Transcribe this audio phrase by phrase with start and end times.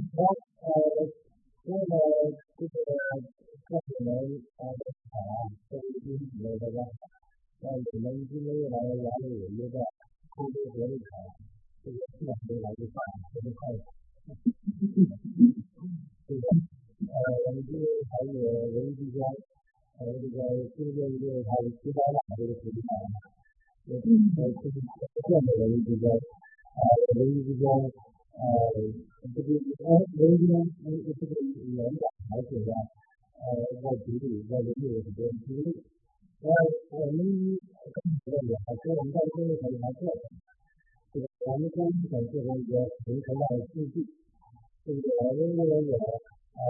[0.00, 0.24] 好，
[0.64, 0.70] 呃，
[1.64, 1.92] 那么
[2.56, 2.72] 这个
[3.68, 4.08] 这可能
[4.56, 6.80] 啊，好啊，这个就是那个吧，
[7.60, 9.78] 那我们今天又来聊了有一个
[10.30, 11.10] 空中合力场，
[11.84, 12.96] 这个特别来的大，
[13.34, 13.60] 这个快，
[16.26, 16.42] 这个
[17.04, 17.14] 呃，
[17.46, 17.72] 我们这
[18.08, 18.40] 还有
[18.72, 19.20] 文艺之家，
[19.98, 20.36] 还有这个
[20.76, 22.88] 今天这个还有七八万这个土地场，
[23.86, 26.80] 呃，这是这样的文艺之家，啊，
[27.16, 27.68] 文艺之家。
[28.32, 28.42] 呃，
[29.34, 29.48] 这个
[29.84, 30.54] 呃，人家
[30.84, 32.72] 呃这个人家还是要
[33.36, 33.42] 呃
[33.82, 35.82] 要独立，要有有很多独立。
[36.40, 36.48] 呃，
[36.88, 40.08] 我们更多的还是我们在这里还是做
[41.12, 42.72] 这个咱们公司的这个也
[43.04, 43.44] 形成了
[43.74, 44.06] 数据，
[44.86, 44.96] 这个
[45.36, 45.92] 因为我
[46.56, 46.60] 呃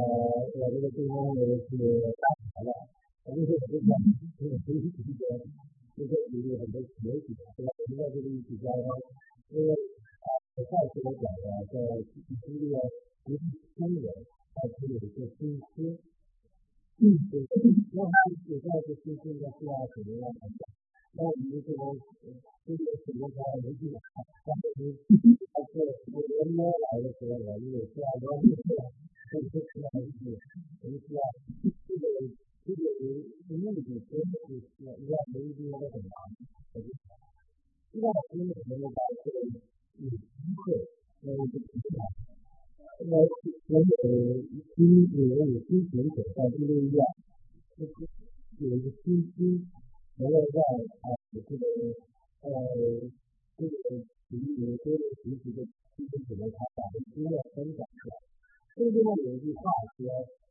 [0.59, 1.77] 我这个对方也是
[2.19, 2.73] 大牌了，
[3.27, 3.87] 而且这个
[4.39, 5.39] 这个这个这个
[5.95, 6.12] 这个
[6.49, 7.71] 有很多媒体对吧？
[7.87, 8.83] 现在这个一起加上，
[9.55, 9.75] 因为。
[10.69, 11.75] 再次的讲呢，在
[12.43, 12.77] 经历了
[13.27, 13.39] 一
[13.79, 14.05] 三年，
[14.55, 15.97] 还是有一个新思，
[16.99, 17.17] 嗯，
[17.93, 18.15] 那他
[18.51, 20.67] 有这样的新思呢，是要怎么样来讲？
[21.15, 21.79] 那我们这个
[22.67, 23.95] 这个什么叫媒体？
[24.45, 24.99] 但是
[25.55, 26.61] 包括这个人来
[27.01, 28.83] 的时候，我们也是要了解一下，
[29.31, 30.39] 这个是要是
[30.83, 31.21] 我们是要
[31.87, 32.05] 这个
[32.67, 32.75] 这
[33.49, 36.12] 个目的真的是要要媒体要很长，
[36.75, 36.91] 而且，
[37.93, 38.91] 知道因为什么呢？
[39.25, 39.69] 这个。
[40.00, 40.17] 有机
[40.56, 40.73] 会，
[41.29, 41.69] 呃，这个
[43.05, 43.29] 那我
[43.69, 44.41] 有
[44.75, 46.97] 新有有新选手在这个医院，
[47.76, 47.93] 就是
[48.64, 49.69] 有一个新新，
[50.17, 50.56] 完了让
[51.05, 51.52] 啊这个
[52.41, 52.49] 呃
[53.58, 58.17] 这个体育多的学习的新选手他把这经验分享出来。
[58.76, 59.61] 这个地方有一句话
[59.97, 60.08] 说，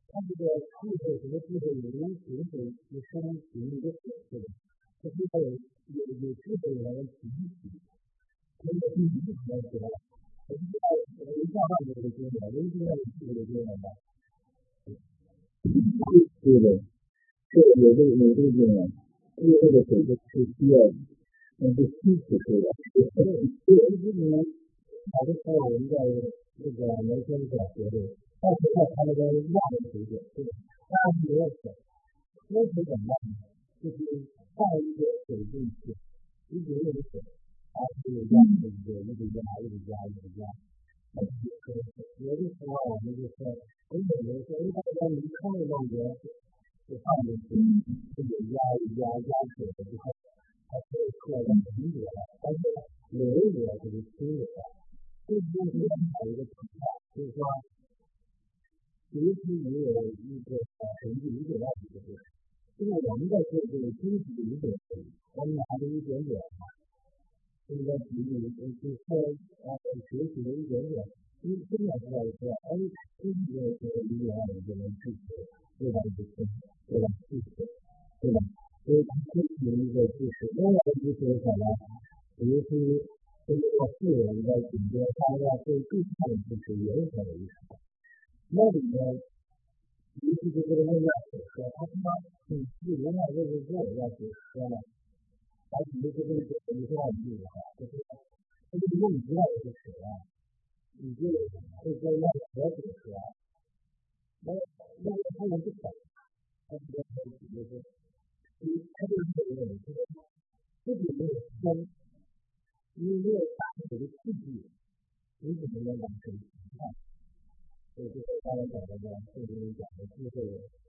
[0.09, 3.97] 他这个智慧什么智慧有有选手有相同一个特
[4.29, 4.37] 色，
[5.01, 7.88] 就是有有有智慧的人提起。
[16.42, 16.66] 对的，
[17.50, 18.64] 这个有这个有这个经验，
[19.36, 20.74] 因为这个水是是需要
[21.56, 22.66] 那个稀释出来，
[23.14, 23.26] 所以
[23.64, 24.22] 所以今年
[25.12, 25.94] 好多时候我们在
[26.58, 27.96] 这个原先小学里，
[28.40, 30.50] 但是在他那个亚的水准，对吧？
[30.88, 31.72] 当然没有水，
[32.48, 33.32] 没有水怎么办呢？
[33.80, 33.96] 就是
[34.54, 35.94] 放一些水进去，
[36.50, 37.22] 一点点水。
[37.73, 40.43] 还是有压力的，一直压，一直压，一直压。
[42.19, 43.37] 有的时候我们就是，
[43.89, 46.15] 很有的时候大家一看到那个，
[46.87, 47.49] 就放进去，
[48.13, 50.13] 就得压一压，压水了之后，
[50.69, 51.49] 它可以出来很
[51.89, 52.09] 多了。
[52.41, 52.61] 但是
[53.17, 54.59] 流一流就是清流了。
[55.25, 56.81] 这就是还有一个情况，
[57.15, 57.41] 就是说，
[59.09, 60.57] 其实也有一个
[61.01, 62.17] 成绩理解到的就是，
[62.77, 64.69] 就是我们在做这个经济理解，
[65.33, 66.39] 我们还有一点点。
[67.69, 69.13] 应该比你就是说
[69.61, 69.77] 啊
[70.09, 71.05] 学习的一点点，
[71.41, 72.73] 因为现在知道说，哎，
[73.21, 75.37] 这个这个理解啊，我就能记住，
[75.77, 76.01] 对吧？
[76.17, 76.33] 就是，
[76.89, 77.05] 对吧？
[77.29, 77.61] 记住，
[78.21, 78.41] 对吧？
[78.85, 81.63] 所以他学习一个知识，另外一个就是什么？
[82.37, 82.69] 比如说，
[83.45, 83.61] 这个
[84.01, 87.53] 富人的顶多他要对地上的知识有所了解，
[88.49, 88.97] 那里面，
[90.25, 92.17] 尤其是这个问题，说他他妈，
[92.49, 94.75] 你是原来就是这样子说的。
[95.71, 97.91] 而且这个这个你说到你的话，就是
[98.71, 100.25] 这个用知道这个词啊，
[100.97, 103.21] 你就会说要了解词啊，
[104.41, 104.53] 那
[105.05, 105.93] 那个他们不懂，
[106.67, 107.71] 他这个就是就是，
[108.59, 109.13] 你他这
[109.45, 109.93] 个问题，
[110.83, 111.87] 自己没有分，
[112.95, 114.65] 你没有打这个刺激，
[115.39, 116.33] 你怎么能完成？
[117.95, 119.05] 所以就是大家讲的呢，
[119.35, 120.33] 这里讲的智慧。
[120.33, 120.49] 这里的人在什么时候来理解呀？
[120.49, 120.49] 来理解，来产生。
[120.49, 120.88] 那这个，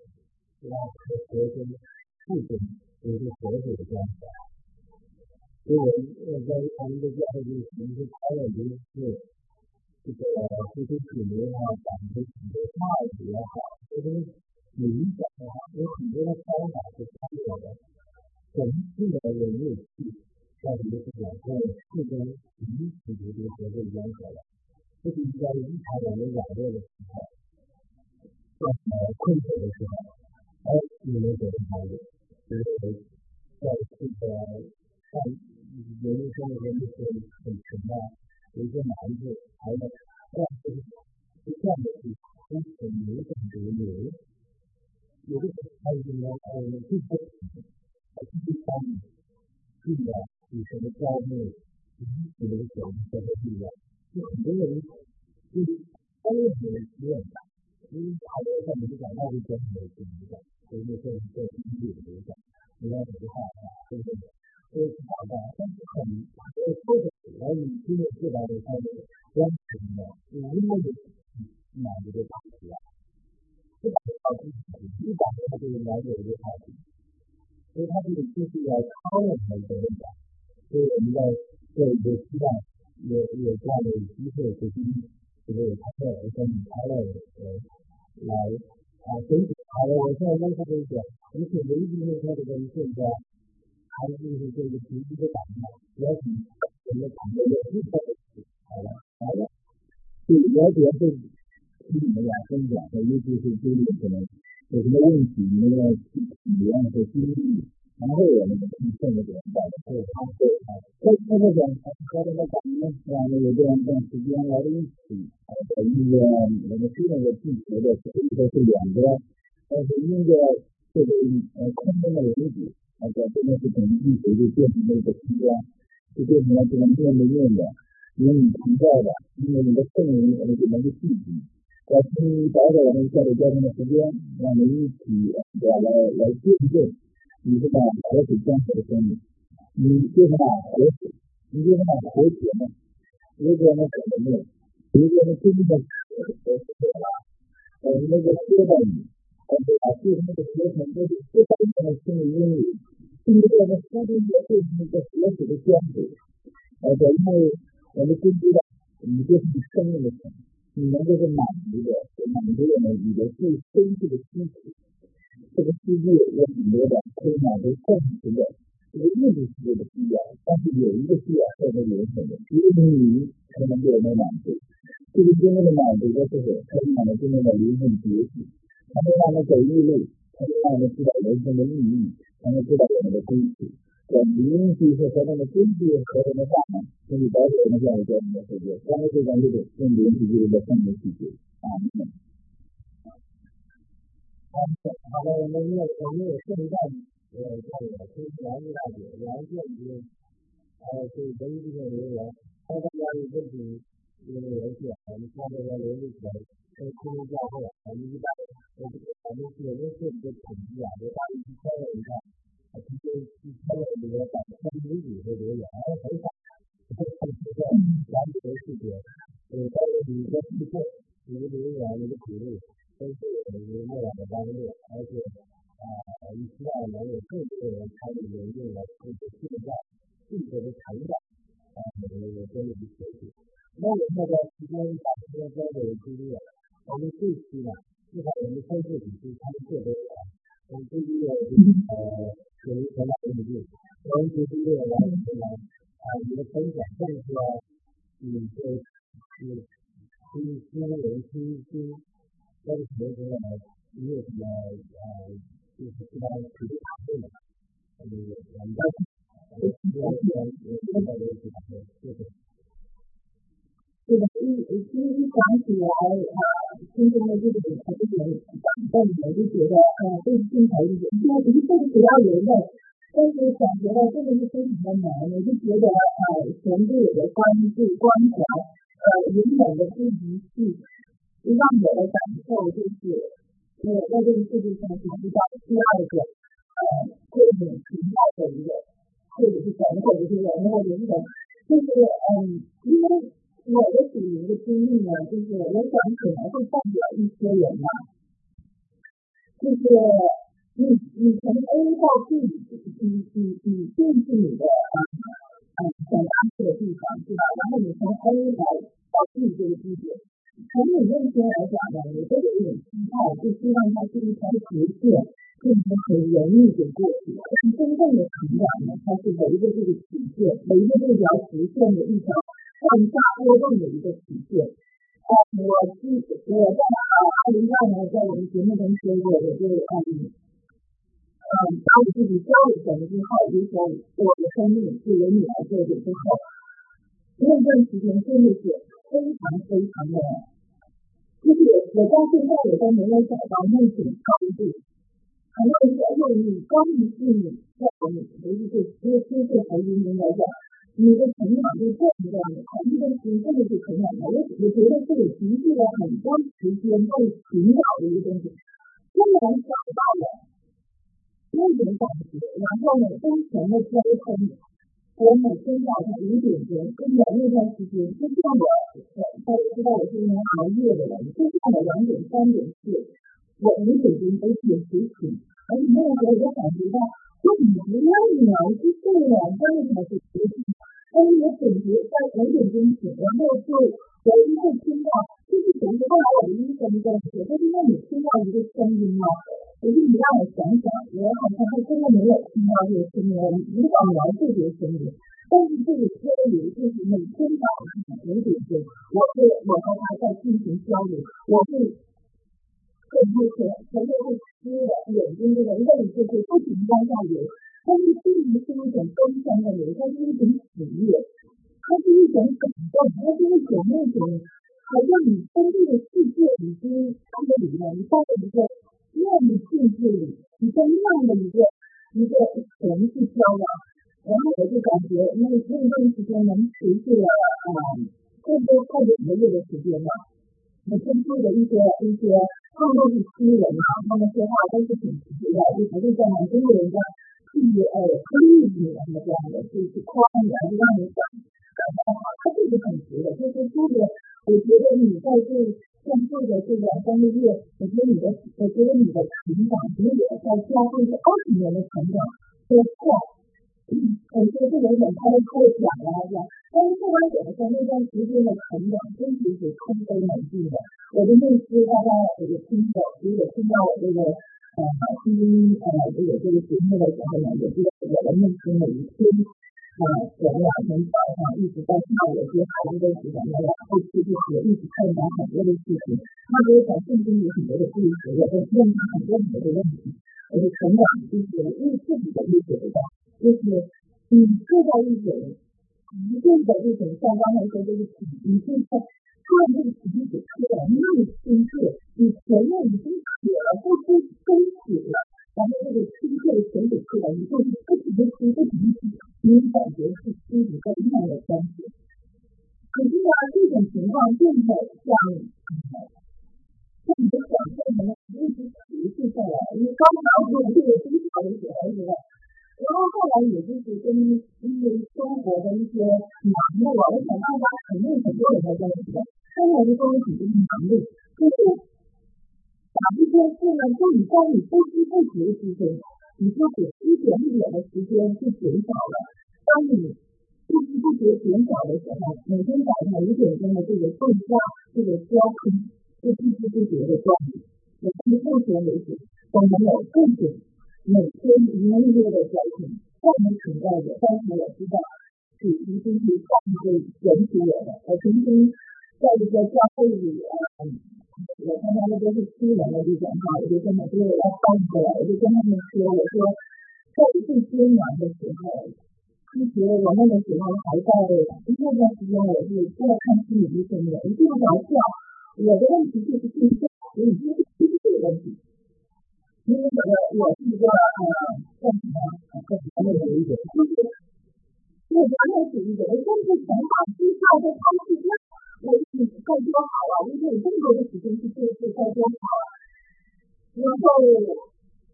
[0.69, 1.65] 让科学跟
[2.21, 2.53] 数学
[3.01, 4.21] 有个合作的关系。
[5.65, 8.77] 所以我在我们的教育里，我们是开了一个
[10.03, 10.21] 这个
[10.73, 12.77] 数学体系啊，讲的很多化
[13.13, 13.53] 学也好，
[13.89, 14.05] 这些
[14.81, 14.85] 理
[15.17, 15.41] 想的，
[15.77, 17.65] 有很多的方法是参考的。
[18.53, 18.61] 整
[18.97, 20.13] 体的有没有去，
[20.61, 21.57] 到底是讲跟
[21.89, 24.37] 数跟理数学的合作关系了。
[25.01, 28.69] 这是在一场我们网络的时候，呃
[29.17, 30.20] 困惑的时候。
[31.41, 31.97] 哎，你们怎么看的？
[32.45, 32.61] 就是
[33.57, 33.65] 在
[33.97, 34.21] 这个
[35.09, 37.91] 上研究生的时候是很穷的，
[38.53, 39.21] 有些男子
[39.57, 39.81] 还有
[40.33, 40.63] 但是
[41.43, 42.13] 不断的去
[42.47, 43.81] 追求流动的流，
[45.25, 47.25] 有的时候还有呢，呃，最开始
[48.13, 49.01] 还是第三名，
[49.83, 50.07] 进了
[50.51, 51.49] 女神的招募，
[84.15, 84.75] 机会，就是
[85.47, 86.93] 这个他在我跟他来
[87.39, 87.43] 呃
[88.27, 88.33] 来
[89.01, 91.01] 啊，所以好了，我现在跟他这个，
[91.33, 93.03] 而且唯一就是他这个现在
[93.87, 95.59] 还就是这个平时的感觉，
[95.95, 96.21] 主要是
[96.85, 98.07] 我们感觉有日常的
[98.67, 98.87] 好了
[99.19, 99.49] 好了，
[100.27, 101.07] 对了解这
[101.91, 104.21] 你们俩分享的，尤其是对于可能
[104.69, 106.21] 有什么问题，你们要体
[106.59, 107.63] 验和经历。
[108.01, 108.65] 然后我们去
[108.97, 111.61] 送给别人带的，还有他对啊，在那个讲
[112.09, 119.05] 他的那感觉，然后有这样一段时间来了一起，呃，一个我们虽然的地球的可以说是两个，
[119.69, 120.33] 但是一个
[120.97, 121.13] 这个
[121.61, 125.45] 呃空间的原子，啊，在真的是从地球就变成了一个空间，
[126.17, 127.61] 就变成了这种面对面的，
[128.17, 129.13] 因为你存在的，
[129.45, 131.37] 因为你的圣灵和你的那个气体，
[131.85, 133.93] 在去找找我们下载交通的时间，
[134.41, 135.69] 让我们一起来
[136.17, 136.89] 来见证。
[137.43, 137.73] 你这个
[138.05, 139.17] 活水江河的生命，
[139.73, 140.37] 你就那
[140.69, 141.09] 活水，
[141.49, 141.83] 你就那
[142.13, 142.69] 活血呢？
[143.37, 144.45] 如果那可能，
[144.93, 146.69] 如果那真的渴的渴死
[147.01, 147.05] 了，
[147.81, 149.09] 呃，那个接待你，
[149.49, 152.77] 而且啊，就是那个血很多的，接待你的心理阴影，
[153.25, 155.97] 甚至那个呼吸也会那个活水的江河，
[156.85, 157.57] 而且因为
[157.97, 158.61] 我们都知道，
[159.01, 160.29] 你就是你生命的神，
[160.77, 161.41] 你能够是满
[161.73, 161.89] 足的，
[162.29, 164.61] 满足我们你的最深处的需求。
[165.55, 168.39] 这个世界有很多的可以满着共识的
[168.91, 174.51] 这个物质世界的需要，但是有一个需要叫做灵魂的，只有你才能够能满足。
[175.13, 178.47] 这个真正的满足的时候，才能让真正的灵魂觉醒，
[178.91, 183.67] 才能让他走一路，才能让他知道人生的意义，才能知道我们的归属。
[184.11, 191.67] 在灵性和他们的根据和他们的大能，所以保守我们这样一个世界，三个最关键的用灵是一个生命世界啊。
[194.51, 194.59] 好
[195.23, 196.75] 了，我们也我们也顺带
[197.39, 200.03] 呃这个推荐一大点，两件的，
[200.83, 202.19] 呃，对本地的人员，
[202.67, 203.79] 还有大家有问题
[204.27, 206.35] 有联系，我们下面要联系起来，
[206.75, 208.27] 跟空中教会，我们一般
[208.75, 212.11] 我们我们有的是一个统计啊，就大约一千人以上，
[212.71, 215.63] 啊，其实一千人里面百分之五十会留言，
[216.03, 216.27] 很少，
[216.91, 217.63] 这个是一个
[218.11, 218.91] 完全的细节，
[219.55, 220.83] 呃，但是你的提问，
[221.31, 222.59] 你的留言，你的提问。
[223.01, 223.17] 都是
[223.49, 225.17] 属于末了的单位，而且
[225.81, 225.81] 啊，
[226.37, 229.73] 也希望能有更多人参与研究来通过现在
[230.29, 231.17] 技术的成长，
[231.73, 231.81] 啊，
[232.13, 233.33] 我们多一些学习。
[233.81, 236.29] 那我们这个时间把时间交给朱丽
[236.85, 237.73] 我们这期呢，
[238.13, 240.21] 就把我们三个组织参课的啊，
[240.69, 243.65] 我们朱丽叶呃，属于什么组织？
[244.05, 245.41] 我们朱丽叶来什么
[245.97, 246.05] 啊？
[246.29, 247.33] 一个分享，这个是
[248.21, 248.85] 嗯，这是
[250.37, 251.97] 新新人新新。
[252.63, 253.25] 但是觉得
[253.97, 255.33] 没有什么呃，
[255.77, 257.25] 就是其他其他团队的，
[257.97, 258.81] 呃，我们的
[259.51, 262.21] 呃，主要是呃，现在的其他的，对对。
[264.07, 266.41] 这个一一一想起来啊，
[266.93, 268.21] 今天的这个主题点，
[268.91, 272.51] 但我就觉得呃，对镜头一点，因为一辈子要有人的，
[273.13, 277.41] 但是感觉到这个是非常的难，我就觉得呃，全部的关
[277.73, 278.05] 注关
[278.37, 278.43] 怀，
[279.01, 280.77] 呃，永远的不离去。
[281.41, 283.33] 让我的感受就是，
[283.81, 286.81] 我在这个世界上找不到第二个呃
[287.33, 288.69] 这种存在的一个，
[289.33, 291.01] 或者是神或者是人或者是
[291.65, 293.05] 就是嗯，因为
[293.73, 297.87] 我的属灵的经历呢，就是我想可能会代表一些人嘛，
[299.57, 299.81] 就是
[300.77, 306.21] 你你从 A 到 B，你你你进去你的嗯想
[306.55, 307.41] 去的地方是吧？
[307.57, 308.63] 然后你从 A 来
[309.09, 310.21] 到 B 这个地点。
[310.55, 315.09] 从你内心来讲呢，你都有一种心态，就希望它是一条直线，
[315.61, 317.33] 并且很容易就过去。
[317.33, 322.29] 但真正的成长呢，它是围着这个曲线，围着这条直线的一条
[322.83, 324.67] 上下波动的一个曲线。
[324.67, 326.11] 啊，我记
[326.51, 336.21] 我在二零二年在我们节目中说过，我就嗯嗯把我自己交给神之后，就说我的生命是由你来做的之后，
[337.39, 338.61] 那段时间真的是
[339.11, 340.15] 非常非常的。
[341.43, 341.59] 就是
[341.91, 347.83] 我到现在我都没有找到那种高度，很多人说，哎呦，你高一是你在
[348.15, 350.41] 你，其实是因为对对孩子们来讲，
[350.95, 357.11] 你的成长就这样的，孩子的是这个是成长的，我我觉得这个持续了很多时间被
[357.51, 358.53] 寻找的一个东西，
[359.11, 360.23] 突然找到了
[361.51, 364.70] 那种感觉，然后呢，跟前的交通。
[365.21, 368.65] 我每天早上五点钟，跟着那段时间，就像我，
[369.45, 372.89] 大家知道我是一名熬夜的人，就这样的两点、三点睡，
[373.61, 375.37] 我五点钟都点提醒，
[375.69, 376.97] 而且那个时候我感觉到，
[377.45, 378.49] 那你不要秒
[378.81, 379.61] 去做两个
[379.93, 380.57] 才是决定，
[381.13, 385.09] 但是我总结在五点钟前，然后就有一会听到，
[385.51, 389.27] 就是等于后来我的医生跟我说，就是因为你听到一个声音嘛，
[389.83, 390.87] 可是你让我想想，
[391.19, 395.11] 我好像还真的没有听到这个声音，我无法描述这个声音。
[395.51, 397.91] 但是这个车里就是每天早上
[398.23, 401.19] 五点钟，我是我和他在进行交流，
[401.51, 401.75] 我是
[403.11, 407.43] 很不全全都是湿的，眼睛这个泪就是不停往下流，
[407.83, 414.39] 但是并不是一种悲伤的流，它是一种喜悦，它是一种感动，它是一种那种
[414.91, 418.59] 好像你生命的世界已经在这里面，你到了一个
[419.15, 421.63] 那样的境界里，你在那样的一个
[422.19, 422.35] 一个
[422.75, 423.65] 城市飘了。
[424.27, 428.03] 然后我就感觉那那段时间能持续了啊，
[428.43, 430.11] 差不多快两个月的时间吧。
[430.91, 432.29] 我接触的一些一些，
[432.75, 433.81] 他们都是新人啊，
[434.11, 436.21] 他们说话都是挺直接的，就不是像
[436.51, 436.99] 中国人家
[437.49, 441.19] 去呃鼓励你什么这样的，就是夸你，就让你感
[441.73, 443.33] 感到好，他就是很直的。
[443.39, 444.05] 就是这个，
[444.45, 445.51] 我觉得你在这
[446.01, 447.45] 像这个这两三个月，
[447.77, 448.25] 我觉得你的
[448.57, 452.17] 我觉得你的成长，比我在加这二十年的成长
[452.67, 453.05] 都快。
[453.91, 456.39] 我觉得这个人他都太讲了，是吧？
[456.71, 460.73] 但是后来我的说那段时间的成长真的是空飞猛进的。
[461.11, 462.09] 我的内心大家
[462.47, 464.81] 也听到，如果听到我这个呃
[465.21, 469.19] 听呃这个这个节目的时候呢，也知道我的内师每一天
[470.01, 470.09] 啊，
[470.41, 476.17] 我们俩从早上一直到下午接孩子的时候，我俩后期就是一直探讨很多的事情。
[476.17, 480.09] 他给我讲圣经有很多的故事，我问他很多很多的问题。
[480.51, 482.89] 我的成长就是为自己的理解的。
[483.41, 483.61] 就是
[484.29, 485.29] 你做到一种
[486.29, 488.97] 一定的这种，像刚才说这个体，你就是看
[489.69, 491.69] 这个体系给出来，那么清楚，
[492.17, 495.15] 你前面已经写了，不出都写了，
[495.51, 499.11] 然后这个清澈的全给出来，你就是不停的听，不停的听，
[499.41, 501.83] 你感觉是心里在慢慢的相信。
[502.91, 504.71] 可是呢，这种情况并不
[505.03, 505.11] 像，
[507.03, 512.11] 像你的表现能一直持续下来，你刚刚说这个低潮的时候，是吧？
[512.81, 519.11] 然后后来也就是跟因为生活的一些忙碌啊，我想大家肯定很多人都在一起，
[519.51, 520.95] 生活的东西就是忙碌，
[521.37, 521.55] 就是
[523.01, 525.89] 把这件事呢，就你在你不知不觉之中，
[526.37, 529.15] 你就是一点一点的时间就减少了。
[529.65, 530.13] 当你
[530.69, 534.53] 不知不觉减少的时候，每天早上五点钟的这个更加
[534.93, 535.73] 这个交通，
[536.21, 537.65] 就不知不觉的状态。
[538.01, 539.17] 我到目前为止
[539.49, 540.61] 都没有更准。
[541.03, 541.41] 每天
[541.73, 544.95] 一日的交通，这么存在的，但是我知道
[545.57, 546.49] 是一定是上
[546.85, 547.89] 帝允许我的。
[548.05, 548.69] 我曾经
[549.17, 550.41] 在一个教会里，
[551.61, 556.35] 我参加的都是私人的这种哈，我就跟他说我要放过来，我就跟他们说，我说
[557.15, 558.87] 在最艰难的时候，
[559.51, 561.09] 其实我那个时候还在
[561.65, 564.95] 那段时间，我是在看心理医生的，一定要笑，
[565.61, 566.85] 我的问题就是心，所
[567.21, 568.55] 以就是心理有问题。
[569.65, 570.01] 因为我
[570.41, 571.21] 我是一个呃
[571.79, 572.15] 叫什么
[572.49, 573.93] 呃叫什么，就是
[575.11, 578.15] 我原来是一个，我甚至想把机票都开去，
[578.81, 582.65] 我已经该多好了，因为有这么多的时间去做事该多好了。
[583.77, 584.01] 然后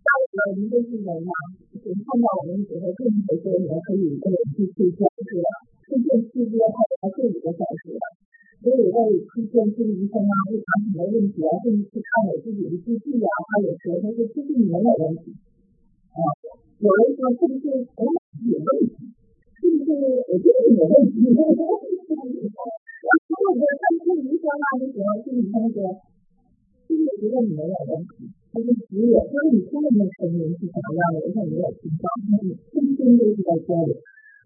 [0.08, 1.32] 到了您这些人嘛，
[1.76, 5.48] 就是看到我们觉得更合适的人可以跟我们去推荐，是吧？
[5.84, 7.92] 推荐期间还才四五个小时。
[8.64, 8.98] 所以在
[9.30, 11.44] 出现心理医生啊，日常什么问题？
[11.44, 15.36] 啊，甚至去看我自己的机器啊，他有时候是出现年有问题？
[16.16, 16.18] 啊，
[16.80, 17.68] 有人说是不是
[18.00, 18.96] 我脑子有问题，
[19.60, 19.92] 是不是
[20.24, 21.20] 我身体有问题？
[23.48, 25.80] 我看心理医生啊的时候，心理医生说，
[26.88, 33.96] 其实觉得你没有问题，就是只有就是你听的那个声音是什么样的，我想你有听到，那你天天都是在交流，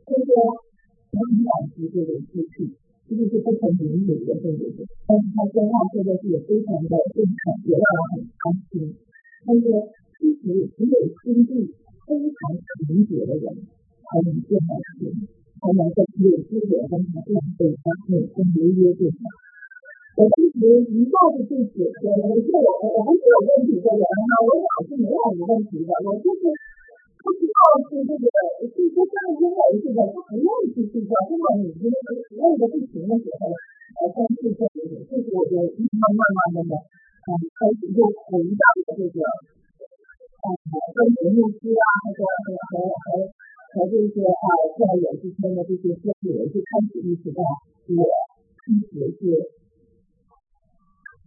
[0.05, 2.77] 所以说我很感激这个机器。
[3.11, 4.87] 这就是不同民族的，对不对？
[5.03, 8.95] 但是他说话说的是也非常的正常，也让人很安心。
[9.43, 11.51] 他说，其实只有心地
[12.07, 12.39] 非常
[12.87, 13.51] 纯洁的人，
[13.99, 15.11] 才能见到神，
[15.62, 19.21] 才能够有资格跟他面对他每天如约对话。
[20.17, 26.50] 我其实一下子就解决了，我我我不是有问题的人啊，我老是没有什么问题的，我就是。
[27.21, 28.26] 不知道是这个，
[28.65, 35.06] 就是说真的因为这个他不愿意去睡觉，根本已经累的不行的时候，呃，才睡觉的。
[35.06, 40.45] 这是我就慢慢慢慢的，嗯，开始就回到了这个，嗯，
[40.97, 43.30] 跟节目师啊，和和和和
[43.73, 47.41] 和这些啊教友之间的这些社会人，就开始意识到
[47.88, 48.03] 我
[48.60, 49.23] 开始是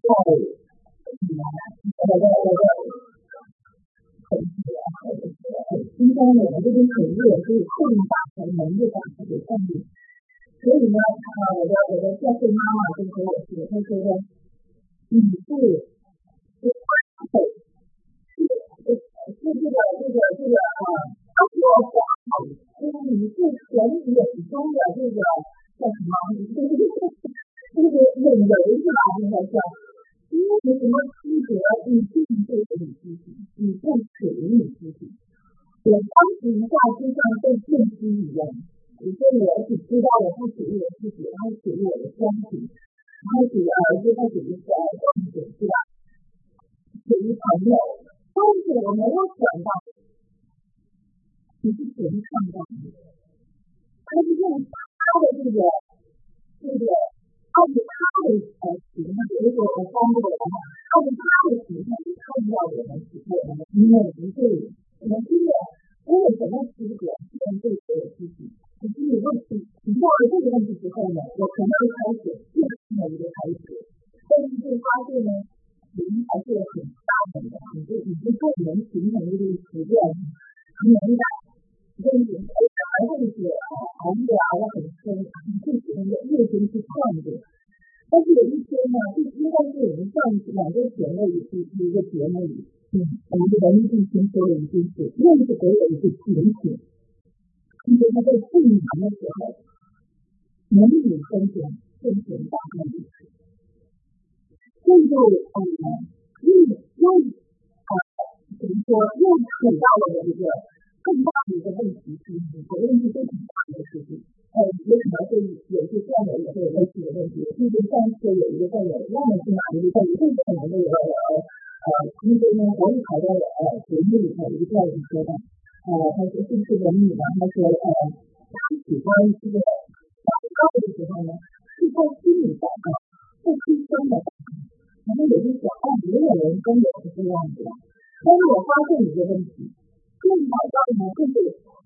[0.00, 1.36] 在，嗯，
[1.96, 2.64] 在在在在。
[4.26, 4.42] 很热，
[5.04, 5.38] 或者是
[5.96, 7.76] 新疆的这边很热，所以空
[8.08, 9.84] 打开门就打开给上去。
[10.60, 14.08] 所以呢，呃，我的我的教会妈妈就和我说，她说的
[15.10, 15.30] 你是
[16.58, 17.22] 是是
[18.84, 20.82] 是这个这个这个啊，
[21.34, 21.94] 他说话
[22.78, 23.74] 就是你是很
[24.06, 25.18] 眼中的这个
[25.78, 26.14] 叫什么？
[26.54, 26.70] 就是
[27.74, 28.98] 就是眼柔是吧？
[29.20, 29.58] 应该叫。
[30.30, 31.50] 因为有什么资格？
[31.90, 32.14] 你并
[32.46, 35.10] 不是你自己，你不属于你自己。
[35.84, 38.46] 我当时一下就像被电击一样，
[38.98, 44.82] 我说我只知道我不属于我自己，然后属于我的家庭，然后属于儿子，他属于小孩
[45.30, 45.74] 子，是吧？
[47.06, 47.74] 属于朋友，
[48.34, 49.68] 但是我没有想到，
[51.64, 54.68] 你是神创造的，他是用他
[55.16, 55.64] 的这个
[56.60, 56.84] 这个。
[57.54, 60.60] 按照他的呃形象，如果我翻过来的话，
[60.92, 65.48] 按照他的形象去看到我们我们的每一个人，我们真的
[66.04, 68.52] 我有什么资格去对我自己？
[68.76, 69.56] 可是你问题，
[69.88, 72.28] 你问了这个问题之后呢，我可能开始
[72.60, 73.72] 又新的一个开始，
[74.28, 75.30] 但是就发现呢，
[75.96, 77.40] 人还是有很大的，
[77.72, 80.90] 你就你就个人形成的这个习惯，很
[82.12, 83.72] 敏感，所以还会是啊
[84.04, 86.92] 熬夜熬得很深，你最喜欢的夜间去看
[87.24, 87.32] 着。
[88.10, 90.16] 但是有一天呢，就应该是我们上
[90.52, 92.62] 两个节目里一一个节目里，
[92.92, 96.78] 嗯，我们的文艺中心说了一句是，认识给我一个警醒，
[97.88, 99.56] 因为他在困难的时候，
[100.76, 101.56] 能力分享
[102.02, 103.24] 更显大爱的事。
[104.84, 105.58] 这就呃，
[106.44, 106.52] 又
[107.00, 107.04] 又
[107.88, 107.92] 啊，
[108.60, 110.44] 怎么说，又扯到了一个。
[111.04, 112.32] 更大的一个问题是，
[112.64, 114.24] 责任是非常大的事情。
[114.54, 117.44] 呃，也可能会有些校友也会有类似的问题。
[117.58, 121.88] 毕竟上次有一个校友忘了去哪里，在一个可能的有呃，
[122.24, 125.30] 因为呢，我也考到了呃节目里头一个教育说的，
[125.84, 127.22] 呃，他说是不是文女呢？
[127.36, 127.88] 他说呃，
[128.48, 128.56] 他
[128.88, 129.06] 喜欢
[129.42, 131.36] 这个祷告的时候呢，
[131.76, 132.88] 是在心里祷告，
[133.44, 134.48] 不出声的祷告。
[135.04, 137.68] 然后有些时候也有人跟我是这样子的，
[138.24, 139.68] 但是我发现一个问题。
[140.24, 141.36] 更搞笑的呢，就是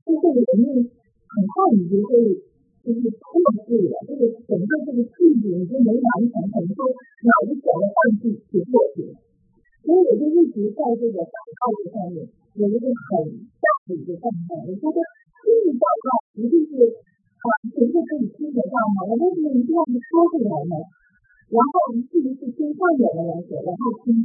[0.07, 2.38] 就是人们很快你就会
[2.87, 3.27] 就是破
[3.66, 6.87] 碎了，这个整个这个气质已经没完成，可能说
[7.27, 9.18] 脑子想的放弃就过去了。
[9.83, 12.22] 所以我就一直在这个祷告这上面
[12.55, 13.11] 有一个很
[13.59, 14.55] 大的一个状态。
[14.62, 14.98] 我觉得
[15.42, 16.72] 心理祷告一定是
[17.42, 19.11] 啊，全部可以听得到吗？
[19.11, 20.79] 我为什么一定要说出来呢？
[21.51, 24.22] 然后一次一次听上演的来说，然后听。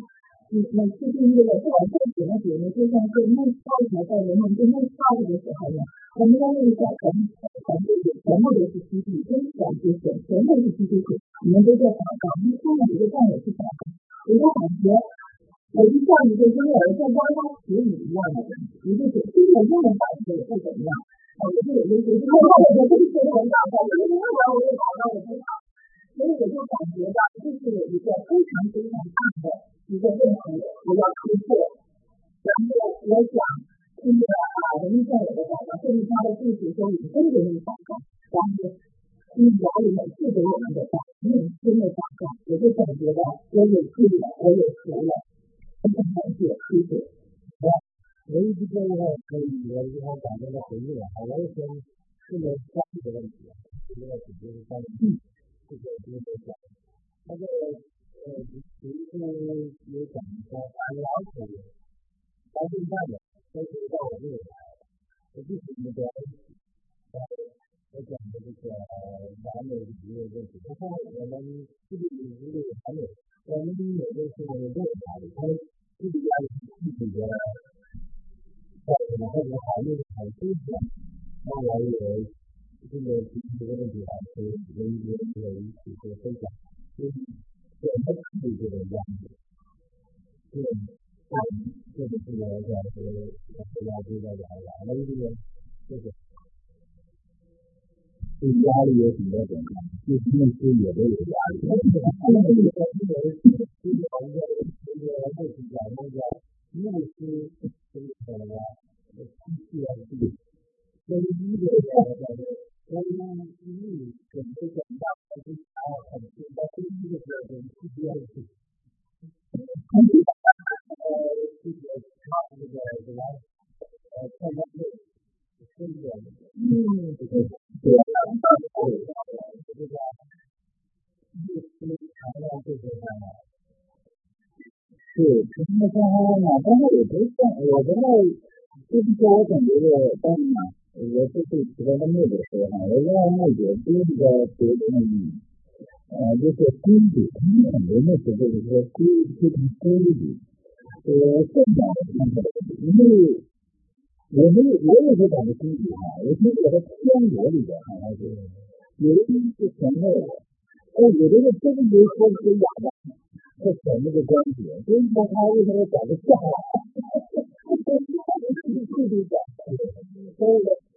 [0.54, 5.82] 每次订阅的不管做什么节目，就像是内操台在人们做内操的时候呢，
[6.22, 7.90] 我们要问一下全全部
[8.22, 11.02] 全部都是基地，跟感觉全全都是基地，
[11.42, 13.98] 你们都在祷告，你看到一个战友是祷告，
[14.30, 14.94] 我就感觉
[15.74, 18.46] 我就像一个婴儿在教他词语一样的，
[18.86, 20.94] 一个是听着英文版的也不怎么样，
[21.42, 25.63] 我就有的时候就看到我的这些人祷告，我就听完我就祷告我就好，
[26.14, 29.46] 所以我就感觉到这是有一个非常非常大的。
[29.92, 30.46] 一个问题
[30.86, 31.58] 我要突破，
[32.44, 32.70] 然后
[33.04, 33.36] 我想
[34.00, 35.42] 听着啊，人家有的。
[35.44, 36.38] 祷告，甚至他的。
[36.40, 37.36] 弟子说你真的。
[37.66, 37.98] 祷告，
[38.32, 38.78] 然后
[39.36, 40.86] 听老里面赐给我们的。
[40.88, 40.96] 祷，
[41.26, 41.90] 认真的。
[41.92, 43.22] 祷告，我就感觉到
[43.52, 45.12] 我有力了，我有福了，
[45.84, 46.92] 非常感谢谢谢。
[48.32, 48.96] 我一直觉得
[49.28, 50.58] 可以，我非常感动的。
[50.72, 51.68] 回应了，我也说
[52.32, 53.20] 这么关注的。
[53.20, 53.52] 问题，
[53.94, 55.20] 这个解决是关于
[55.74, 56.54] 这个这个讲，
[57.26, 57.44] 那个。
[58.24, 58.32] 呃，
[58.80, 59.20] 其实
[59.92, 60.16] 有讲
[60.48, 61.04] 说大老
[61.36, 61.44] 虎，
[62.56, 63.20] 到现在呢，
[63.52, 64.56] 都是到我这里来，
[65.34, 66.08] 我就是那个，
[67.92, 68.72] 我讲的这个
[69.44, 70.56] 完美的一个问题。
[70.64, 72.08] 然后我们这里
[72.40, 73.04] 如果完美，
[73.44, 74.88] 我们有的是认为
[75.36, 75.52] 他们
[76.00, 76.32] 自己家
[76.80, 77.28] 自己的，
[78.88, 80.80] 呃，或者环境很舒服，
[81.44, 81.92] 那我也
[82.94, 83.10] 这个
[83.58, 86.46] 这个问题啊，可以跟跟跟一起做分享。
[86.96, 87.10] 对，
[88.06, 89.26] 他自己这个样子，
[90.54, 94.46] 对，嗯，这个是我讲的，我大家知道的，
[94.86, 95.34] 完了这个，
[95.90, 96.14] 这个，
[98.40, 99.58] 对压力有很多种，
[100.06, 101.66] 就是内心也都有压力。
[101.66, 104.38] 那这个，那这个，这个，这个，这个，
[104.86, 106.22] 这个，牧师讲那个
[106.78, 108.54] 牧师，这个什么，
[109.10, 109.26] 这个
[109.66, 110.30] 需要自己，
[111.08, 112.24] 所以一个讲的
[112.88, 113.04] 叫做。
[113.04, 115.80] 关于你准备怎样还是啊
[116.12, 118.34] 很多在第一个阶段是这样子，
[119.54, 121.18] 呃，
[121.64, 121.76] 这个
[122.20, 124.76] 他这个这个呃参加会
[125.64, 127.34] 是这样的，嗯，对对
[127.82, 127.86] 对，
[129.66, 129.90] 这个
[131.34, 133.08] 律师强调这个呢，
[135.16, 135.16] 是
[135.50, 135.96] 真的么说
[136.42, 136.46] 呢？
[136.64, 138.02] 但是也不算，我觉得
[138.90, 139.88] 就是说我总觉得，
[140.22, 140.56] 当然，
[140.96, 144.22] 我就是提到的目的时候哈，我认为目的第一个
[144.58, 145.34] 决定的意义，
[146.10, 149.06] 呃，就是规矩，很多的时候就是说规
[149.42, 150.38] 非常规矩，
[151.06, 152.42] 呃，更加的
[152.82, 153.44] 因为。
[154.34, 156.90] 我们我也是讲的规矩哈，我听我的天
[157.30, 158.34] 国里边好像是
[158.98, 162.90] 有的是前面，哎，有的是真没说是哑巴。
[163.62, 166.26] 这前面的关系，所以说他为什么讲的像？
[167.78, 169.38] 对对对，
[170.34, 170.83] 所以呢，回到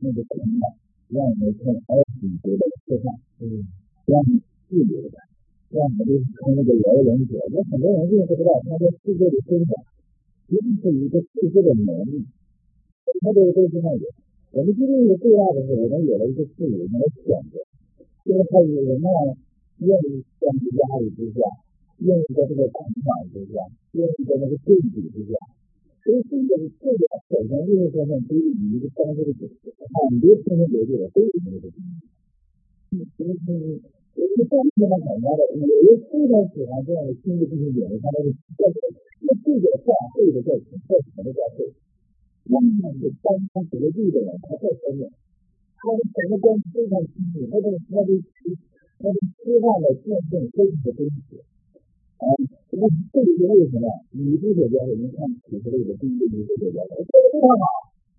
[0.00, 0.64] 那个捆绑，
[1.08, 3.64] 让我们从埃及得到释放，嗯，
[4.06, 5.16] 让你自由的，
[5.70, 7.36] 让我们就是从那个摇人者。
[7.52, 9.72] 有很多人并不知道，他在世界的生长，
[10.48, 12.24] 一定是一个世界的能力，
[13.20, 14.04] 他这个都是那个。
[14.52, 17.60] 我们今天一个最大的是，我们有了一个自由，我们选择，
[18.24, 19.08] 因为他有人呢
[19.78, 21.40] 愿意在压力之下。
[22.00, 23.60] 愿意在这个成长之下，
[23.92, 25.36] 愿意在那个对比之下，
[26.00, 32.08] 所以这个这个首先就是说呢，对于你一个当时的很多青年学者都有这个经历。
[32.90, 33.80] 嗯嗯嗯，
[34.16, 38.62] 我们当时呢，很多的，我也非常喜欢这样的新的知识点，他那个在
[39.20, 41.70] 那这个教会的在在什么的教会，
[42.48, 45.06] 那么是当他学历的人，他在前面，
[45.76, 48.10] 他的整个关系非常亲密，他的他的
[48.98, 51.44] 他的希望的见证非常的真实。
[52.20, 52.28] 啊，
[52.76, 53.88] 那这个是为什么？
[54.12, 57.64] 女主角家我们看启示录的第一个女主角家，这个非常好，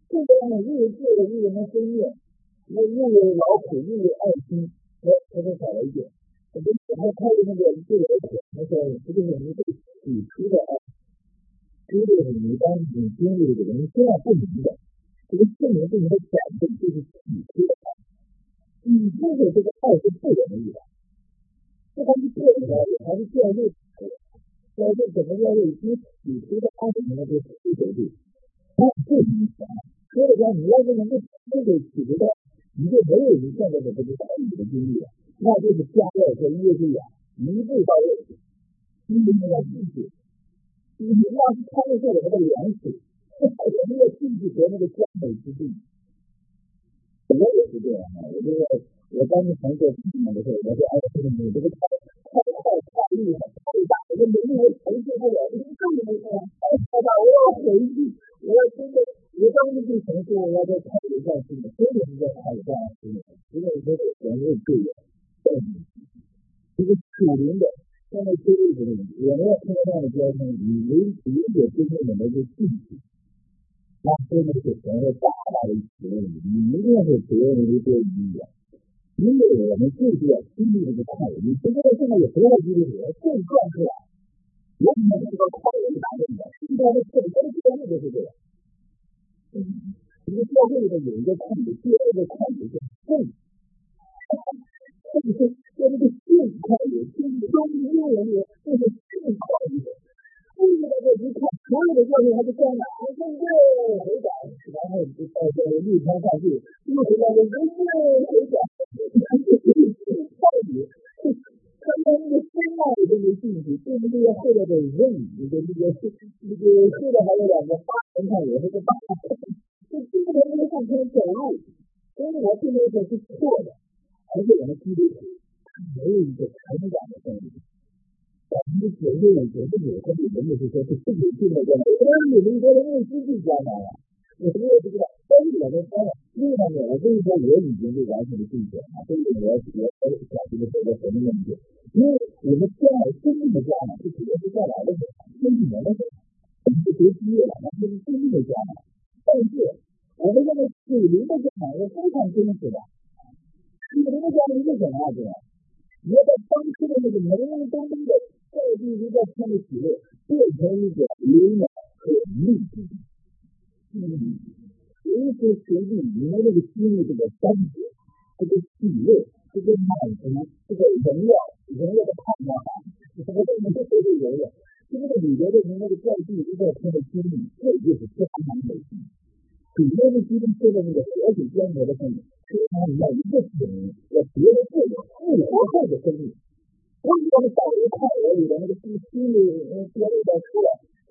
[0.09, 2.09] 这个呢又有智慧，又有能分辨，
[2.73, 4.71] 又又有劳苦，又有爱心，
[5.05, 6.09] 哎，这都少了一点。
[6.49, 8.73] 我跟他看的那个对我讲，他说
[9.05, 10.71] 这就是你对起初的爱，
[11.85, 14.73] 这就是你当你经历的，你千万不明白，
[15.29, 17.85] 这个圣灵对你的感动就是起初的爱，
[18.81, 20.81] 你这个这个爱是不容易的，
[21.93, 22.65] 不管是个人
[23.05, 23.69] 还是教会。
[24.77, 28.09] 教会怎么要有一些起初的爱情的这个基础度，
[28.77, 29.67] 那不影响。
[30.11, 31.15] 所以说，你要是能够
[31.51, 32.25] 这个起初的，
[32.75, 35.07] 你就没有你现在的这个爱情的经历了，
[35.39, 36.99] 那就是加勒和约书亚
[37.37, 38.37] 一步到位。
[39.07, 40.07] 你一定要记住，
[40.97, 42.95] 你要是他们做的那个粮食，
[43.39, 43.43] 我
[43.87, 45.73] 们要进去得那个江美之地。
[47.27, 48.59] 我也是这样的，我就是
[49.11, 50.93] 我当时从做什么的时候，我说哎，
[51.39, 51.67] 你这个
[52.31, 52.39] 太
[53.15, 53.93] 厉害，太大。
[54.11, 58.97] 我没有承受不了，这个更没有太太大，我要回去，我要真的，
[59.35, 61.67] 我当时就承受，我要在太里干什么？
[61.75, 63.19] 真的是在太里干什么？
[63.51, 64.87] 因为这个人类队员，
[66.77, 67.65] 这个属灵的，
[68.11, 70.93] 现在这个里，我们要通过这样的交通，你理
[71.25, 72.99] 理解真正的那个信息，
[74.03, 78.47] 那真的是存在大大的责任，你一定是责任的多一点。
[79.17, 82.85] 因为我们就是要经历这个快乐，你现在现在有多少经历？
[83.21, 83.91] 更壮出来，
[84.81, 86.41] 我们这个快乐是哪里的？
[86.57, 88.33] 现在的整个的教会都是这样。
[90.25, 93.09] 一个教会里头有一个快乐，第二个快乐是正，
[95.11, 96.33] 正是说这个正
[96.65, 100.00] 快乐，就是说英文里就是正快乐。
[100.61, 102.83] 正的这一看，所有的教会还是这样的，
[103.17, 103.43] 正正
[103.97, 104.29] 回转，
[104.69, 107.81] 然后就到这个逆天上去，又回到这正正
[108.29, 108.61] 回转。
[113.83, 114.21] 对不对？
[114.37, 114.99] 后来的任，
[115.37, 115.81] 那个那个
[116.41, 118.93] 那个后来还有两个八神也是个八，
[119.89, 121.57] 就基本上那个上天走路，
[122.15, 122.77] 所以我这个
[123.09, 123.73] 是错的，
[124.35, 125.15] 而且我们基督徒
[125.97, 126.55] 没有一个成
[126.89, 127.51] 长的动力。
[128.51, 133.87] 百分之九十五、九十九和你们就是说是自己进的过来，当然你们说的为自己加来了，
[134.43, 141.55] 我什么也不知道，但是我们当然另一方面，我跟你说，我已经是完全的进步了，所以我我我小心的说个什么问题？
[141.95, 142.11] 因为
[142.43, 144.91] 我们将来真正的家呢，是肯定是将来的，
[145.39, 148.83] 真正的，我们是学毕业了，那就是真正的家了。
[149.23, 149.79] 但是
[150.19, 150.59] 我们这个
[150.91, 152.75] 属灵的家呢，是非常真实的。
[152.83, 155.23] 属灵的家是什么样子？
[156.03, 158.11] 你要把当初的那个朦朦胧胧的
[158.51, 159.87] 在地一个天的体内，
[160.27, 161.65] 变成一个灵暖
[161.97, 162.85] 和立体。
[163.95, 164.37] 嗯，
[165.01, 167.79] 随时随地你们那个心里这个感觉，
[168.37, 169.25] 这个喜乐。
[169.53, 170.31] 这个满足，
[170.65, 171.35] 这个荣耀，
[171.67, 172.55] 荣耀的盼望，
[173.19, 174.47] 什么都能够得到荣耀。
[174.87, 178.31] 这个里边的那个教地都在他的心里，这就是非常
[178.63, 178.95] 美的。
[179.75, 186.31] 主要的基督说的那个活水江河的生命，是他要一个生命，要别的这个复活后的生命。
[187.01, 189.37] 为什么保罗看我里的那个心心里
[189.89, 190.61] 说的在说，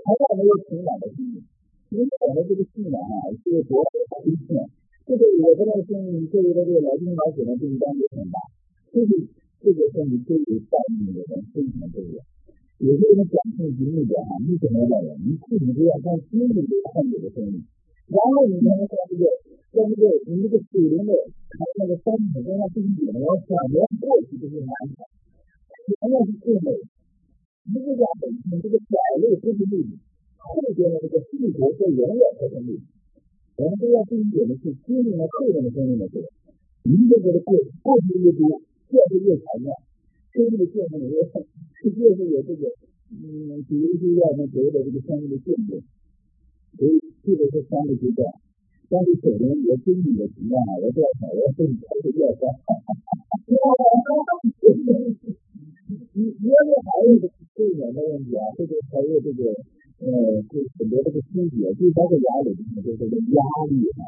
[0.06, 1.42] 还让没有成长的心灵？
[1.90, 3.90] 因为我们这个信仰啊，是多少
[4.22, 4.54] 亏欠。
[5.02, 5.90] 这个我不太信
[6.30, 8.38] 这里的这个老兵老血的这一单也很大，
[8.94, 9.10] 就是
[9.58, 12.22] 这个生命对于带领的人非常重要。
[12.78, 15.18] 有些人讲信息目标啊，你怎么样的？
[15.26, 16.54] 你自己就要从心里
[16.94, 17.66] 看你的生命，
[18.06, 19.26] 然后你才能在这个
[19.74, 21.10] 在这个你这个水灵的
[21.50, 24.70] 看那个山体跟它对比，你要想要过去这些难，
[25.90, 26.70] 前面是最美，
[27.66, 29.98] 一个家本身这个角落不是目的，
[30.38, 32.82] 后边的这个细节是永远才是目的。
[33.58, 36.30] 我们都要注意点的是，心灵的后面的生命的时候，
[36.86, 39.74] 一个个的过过去越多，见识越全面，
[40.30, 41.42] 生命的见证越深。
[41.82, 42.70] 世界是有这个，
[43.10, 45.82] 嗯，比如说要那所谓的这个生命的见证，
[46.78, 48.30] 所以这个是三个阶段。
[48.88, 52.46] 但是可能我经历的情况啊，我多少我会开始越高。
[53.46, 53.54] 你
[56.12, 59.54] 你你要是还有这个睡眠的问题啊，或者还有这个
[60.00, 60.08] 呃，
[60.50, 64.02] 就很多这个心结，就包括压力，就是这个压力啊。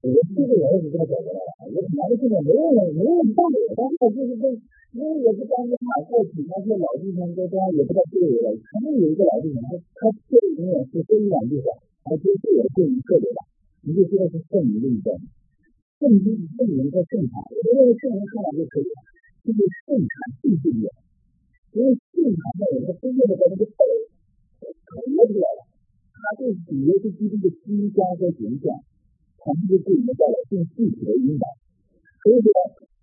[0.00, 1.40] 我这个人是这么觉得的，
[1.70, 2.62] 我本来现在没有
[2.96, 4.44] 没有道理，但是就是这。
[4.90, 8.58] 因为我是当兵嘛，过去那些老弟兄都这样，也不太对我了。
[8.58, 13.46] 肯定有一个老弟兄，他他这里永远是说一两句话，他就对我这一个对吧？
[13.86, 15.14] 你就知道是圣灵的一种，
[16.02, 18.98] 圣经圣灵和正常，我认为圣灵看完就可以了，
[19.46, 20.12] 就是圣产
[20.42, 20.90] 必须有，
[21.72, 23.78] 因为圣产在我们的真正的在那个口
[24.86, 25.60] 口出来了，
[26.14, 28.70] 他对主耶稣基督的心加和形象，
[29.38, 31.44] 他们就对我们带来更具体的引导，
[32.22, 32.50] 所以说。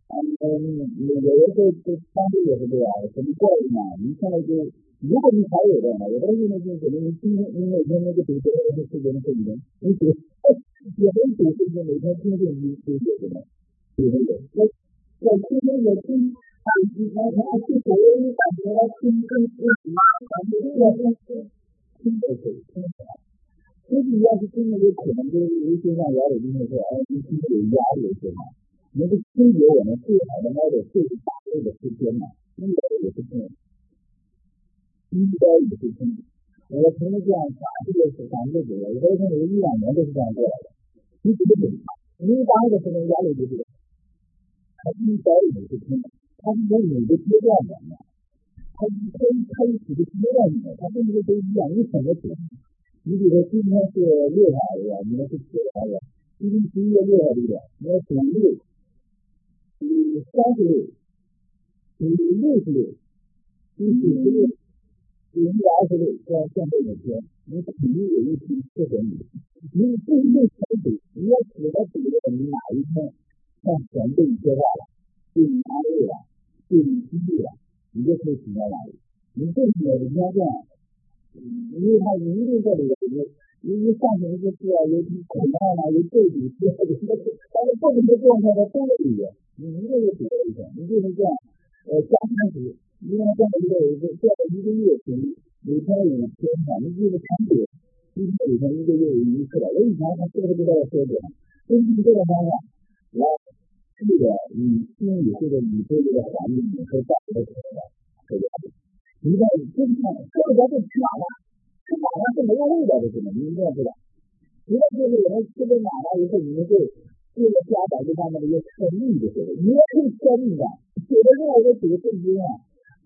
[0.09, 0.47] 嗯，
[1.03, 3.81] 有的人说这当地也是这样，什么教育嘛？
[3.99, 4.55] 你现在就，
[5.03, 9.51] 如果你还有的话，有的现在就可能你今天你每天那个读书那个时间是你的，
[9.83, 13.43] 你读，也没读书就每天听听你读写什么，
[13.97, 14.39] 有没有？
[14.55, 14.63] 我
[15.19, 16.31] 我今天也听，
[16.67, 18.03] 啊，以前他去国外
[18.35, 18.67] 感觉
[18.99, 20.83] 听更听什么，感觉这个
[21.23, 21.47] 听
[22.03, 23.09] 听的可以听起来。
[23.87, 28.51] 所以要是真的有可能就是有些像姚伟军说，哎，你听有压力是吗？
[28.99, 32.11] 能够清洁我们最好的那个最大类的时间。
[32.19, 32.25] 呢，
[32.57, 33.47] 应该也是这样，
[35.15, 36.11] 应该也是这样。
[36.67, 40.75] 我曾经这样讲，这个是咱自己的，有的时候有一两年都是这样过来的。
[41.21, 41.79] 你怎么怎么，
[42.27, 46.03] 你一般的时候压力就是，他应该也是这样，
[46.37, 47.97] 它是在每个阶段的呢，
[48.73, 49.17] 他他
[49.49, 52.29] 他一起的阶段里面，他并不是都一样，你怎么走？
[53.03, 53.99] 你比如说今天是
[54.35, 55.01] 六号对吧？
[55.05, 55.99] 你们是七号的，
[56.37, 57.61] 今天十一月六号对吧？
[57.79, 58.57] 你要属六。
[59.79, 60.89] 你三十六，
[61.97, 62.95] 你六十六，
[63.77, 64.49] 你九十六，
[65.33, 69.25] 你一百二十六，这样算这一天，你肯定有一天适合你。
[69.73, 73.13] 你不一定全对，你要指着指着你哪一天
[73.63, 74.96] 向神对你说话了，
[75.37, 76.13] 对你安慰了，
[76.65, 77.53] 对你激励了，
[77.93, 78.97] 你就可以指到哪里。
[79.37, 80.49] 你这些人家这样，
[81.37, 83.21] 因为他一定在里边。
[83.65, 86.77] 因为上层就是啊，有苦难啊，有对比，是吧？
[86.85, 91.33] 但是不同的状态它都有一样，你一个月比一个，你就是这样，
[91.89, 92.61] 呃，刚开始，
[93.01, 95.17] 因为这样一个一个这样一个月前，
[95.65, 97.65] 每天五天嘛，你就是长久，
[98.13, 99.67] 一天五天一个月一次了。
[99.73, 101.33] 我以前还是不知道要说什么，
[101.67, 102.49] 根据这个方法
[103.17, 103.25] 来
[103.97, 107.81] 这个你心里这个你对这个环境和带来的什么
[108.29, 108.45] 这个，
[109.25, 111.25] 一旦你真看，这个就吃完了。
[111.81, 113.31] 吃马上是没有味道的，是吗？
[113.33, 113.89] 你一定要知道。
[114.67, 120.63] 一旦就是我们吃了马了以后，你们就为了家长就慢慢的要吃腻的时候，你要可以吃腻的，
[121.09, 122.45] 有的时候我煮的正经啊，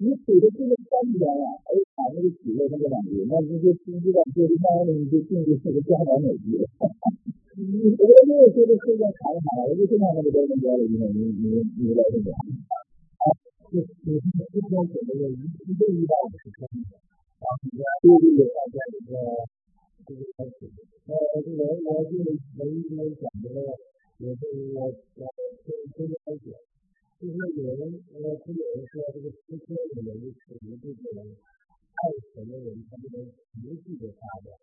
[0.02, 6.66] 你煮的这个干干啊，哎把那个煮了那个感觉，那你就不知道就是慢慢的你就进入这个家长美剧了。
[7.58, 12.32] 你我没有说的时间长长了，我就经常那个在那家里面，你你你来这个。
[12.32, 13.36] 好，
[13.68, 14.08] 就就
[14.52, 16.64] 今天准备了一一个一百五十克。
[16.64, 17.45] 啊，
[17.99, 19.12] 对对对，大家这个
[20.08, 20.72] 这个开始，
[21.10, 21.12] 呃，
[21.43, 22.16] 这个我就
[22.56, 23.60] 没没讲这个，
[24.24, 24.41] 也是
[24.78, 25.22] 我我
[25.66, 26.56] 先先了解，
[27.20, 27.82] 就是有人
[28.16, 33.28] 呃，是有人说这个汽车里面属于这个爱神的人，他这个
[33.60, 34.56] 情绪的发展，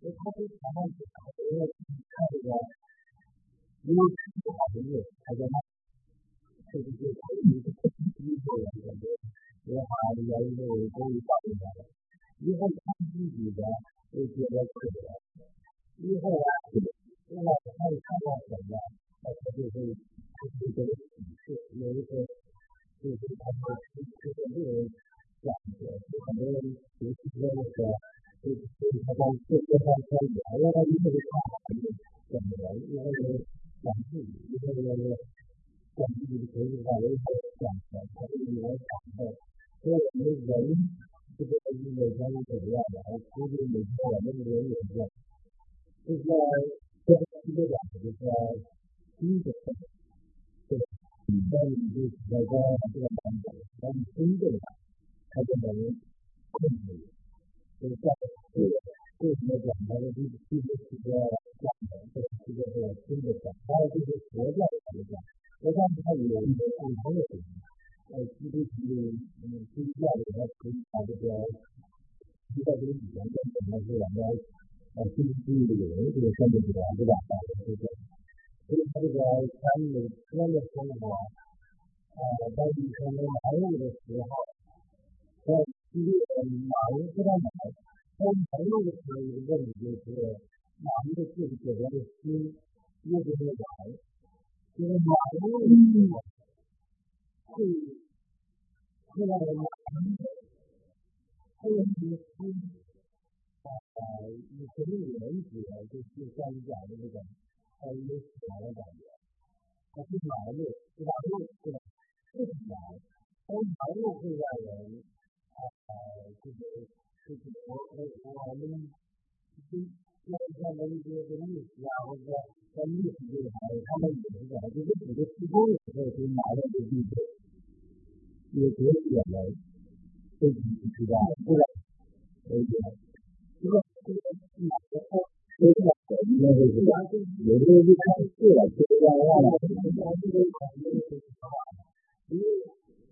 [0.00, 1.68] 因为他是常常去打，因为
[2.08, 2.48] 他这个，
[3.84, 4.00] 嗯， 因为
[4.42, 5.54] 不好的业还在那，
[6.75, 9.07] 这个就可以一个人感觉
[9.63, 9.87] 也好，
[10.19, 11.87] 原因都都到进来了。
[12.43, 13.63] 以后他自己的
[14.11, 15.07] 会觉得可怜，
[16.03, 18.75] 以后啊，另外他看到什么，
[19.23, 19.95] 他就会
[20.75, 22.27] 这个启示，有一个
[22.99, 24.91] 就是他们就是这个
[25.47, 26.59] 感觉，就很多人
[26.99, 27.87] 尤其是那个。
[28.43, 28.59] 就是
[29.01, 31.79] 他在这这方面，因为他一直看好的
[32.29, 33.07] 怎么样，因为
[33.81, 35.17] 讲自己，因为那个
[35.95, 37.23] 讲自己的学习上有一些
[37.57, 39.31] 讲的，他这里面讲的，
[39.81, 40.51] 所以我们人
[41.37, 41.51] 这个
[41.95, 45.07] 每天是怎么样的，还估计每天我们人也一样，
[46.05, 46.31] 就是在
[47.05, 48.19] 这这个讲的就是
[49.17, 49.51] 第一个，
[50.67, 52.53] 对，在你就是在这
[52.91, 53.45] 这个方面，
[53.79, 54.43] 当你真正
[55.31, 55.71] 他就能
[56.51, 57.07] 控制。
[57.77, 58.07] 就是在
[58.53, 58.71] 这个
[59.19, 61.11] 为什么讲它的这个这个是个
[61.59, 65.13] 讲的，这个这个是真的讲，还有就是佛教来讲，
[65.65, 67.43] ဒါကြောင့်ဒီလိုမျိုးကိုဟောရတယ်
[68.11, 69.07] အဲဒီလိုဒီလို
[69.73, 71.35] သူကြားရတဲ့ကိစ္စတွေ
[72.51, 74.33] ဒီကနေ့ဒီကနေ့ဒီကနေ့ဒီကနေ့
[74.95, 81.17] အဲဒီလိုဒီလိုဒီလိုဆက်ပြီးတော့ဒီကပါတယ်ဒီဒီကနေ့ဆမ်းလို့လည်းလည်းဆမ်းလို့
[82.15, 84.39] အဲဒီကနေ့အားလုံးကိုပြောတာ
[85.45, 85.57] အဲ
[85.89, 94.14] ဒီလိုမျိုးကလည်းအဲဒီလိုမျိုးကိုလည်းဒီလိုမျိုးကိုလည်းဒီလိုမျိုးကိုလည်းဒီလိုမျိုးကိုလည်း
[94.75, 96.11] 越变越软，因为马云
[97.45, 97.63] 会
[99.07, 99.47] 会让人
[101.55, 102.37] 会让人心
[103.63, 103.69] 啊，
[104.27, 105.51] 以前的原则
[105.87, 107.15] 就是像你讲的那种，
[107.79, 109.07] 他有死亡的感觉，
[109.93, 110.59] 他是马路，
[110.99, 111.79] 马路对吧？
[112.33, 112.99] 不死亡，
[113.47, 115.03] 但马路会让人。
[115.55, 115.63] 啊，
[116.43, 116.59] 这个
[117.25, 118.91] 这个我我我们
[120.25, 122.33] 就像像那些个历史啊，或者
[122.73, 123.53] 在历史这一块，
[123.85, 127.13] 他们也是讲，就是这个施工的时候就拿到的地址，
[128.57, 129.37] 也可以点来，
[130.41, 131.13] 这个知道
[131.45, 131.61] 对吧？
[132.49, 132.73] 可以点，
[133.61, 134.17] 这个这个
[134.65, 135.29] 拿的后，
[135.61, 135.93] 这个
[136.41, 136.81] 那个是
[137.45, 140.41] 有的就看是了，这个样了，这个这个
[142.33, 142.49] 因为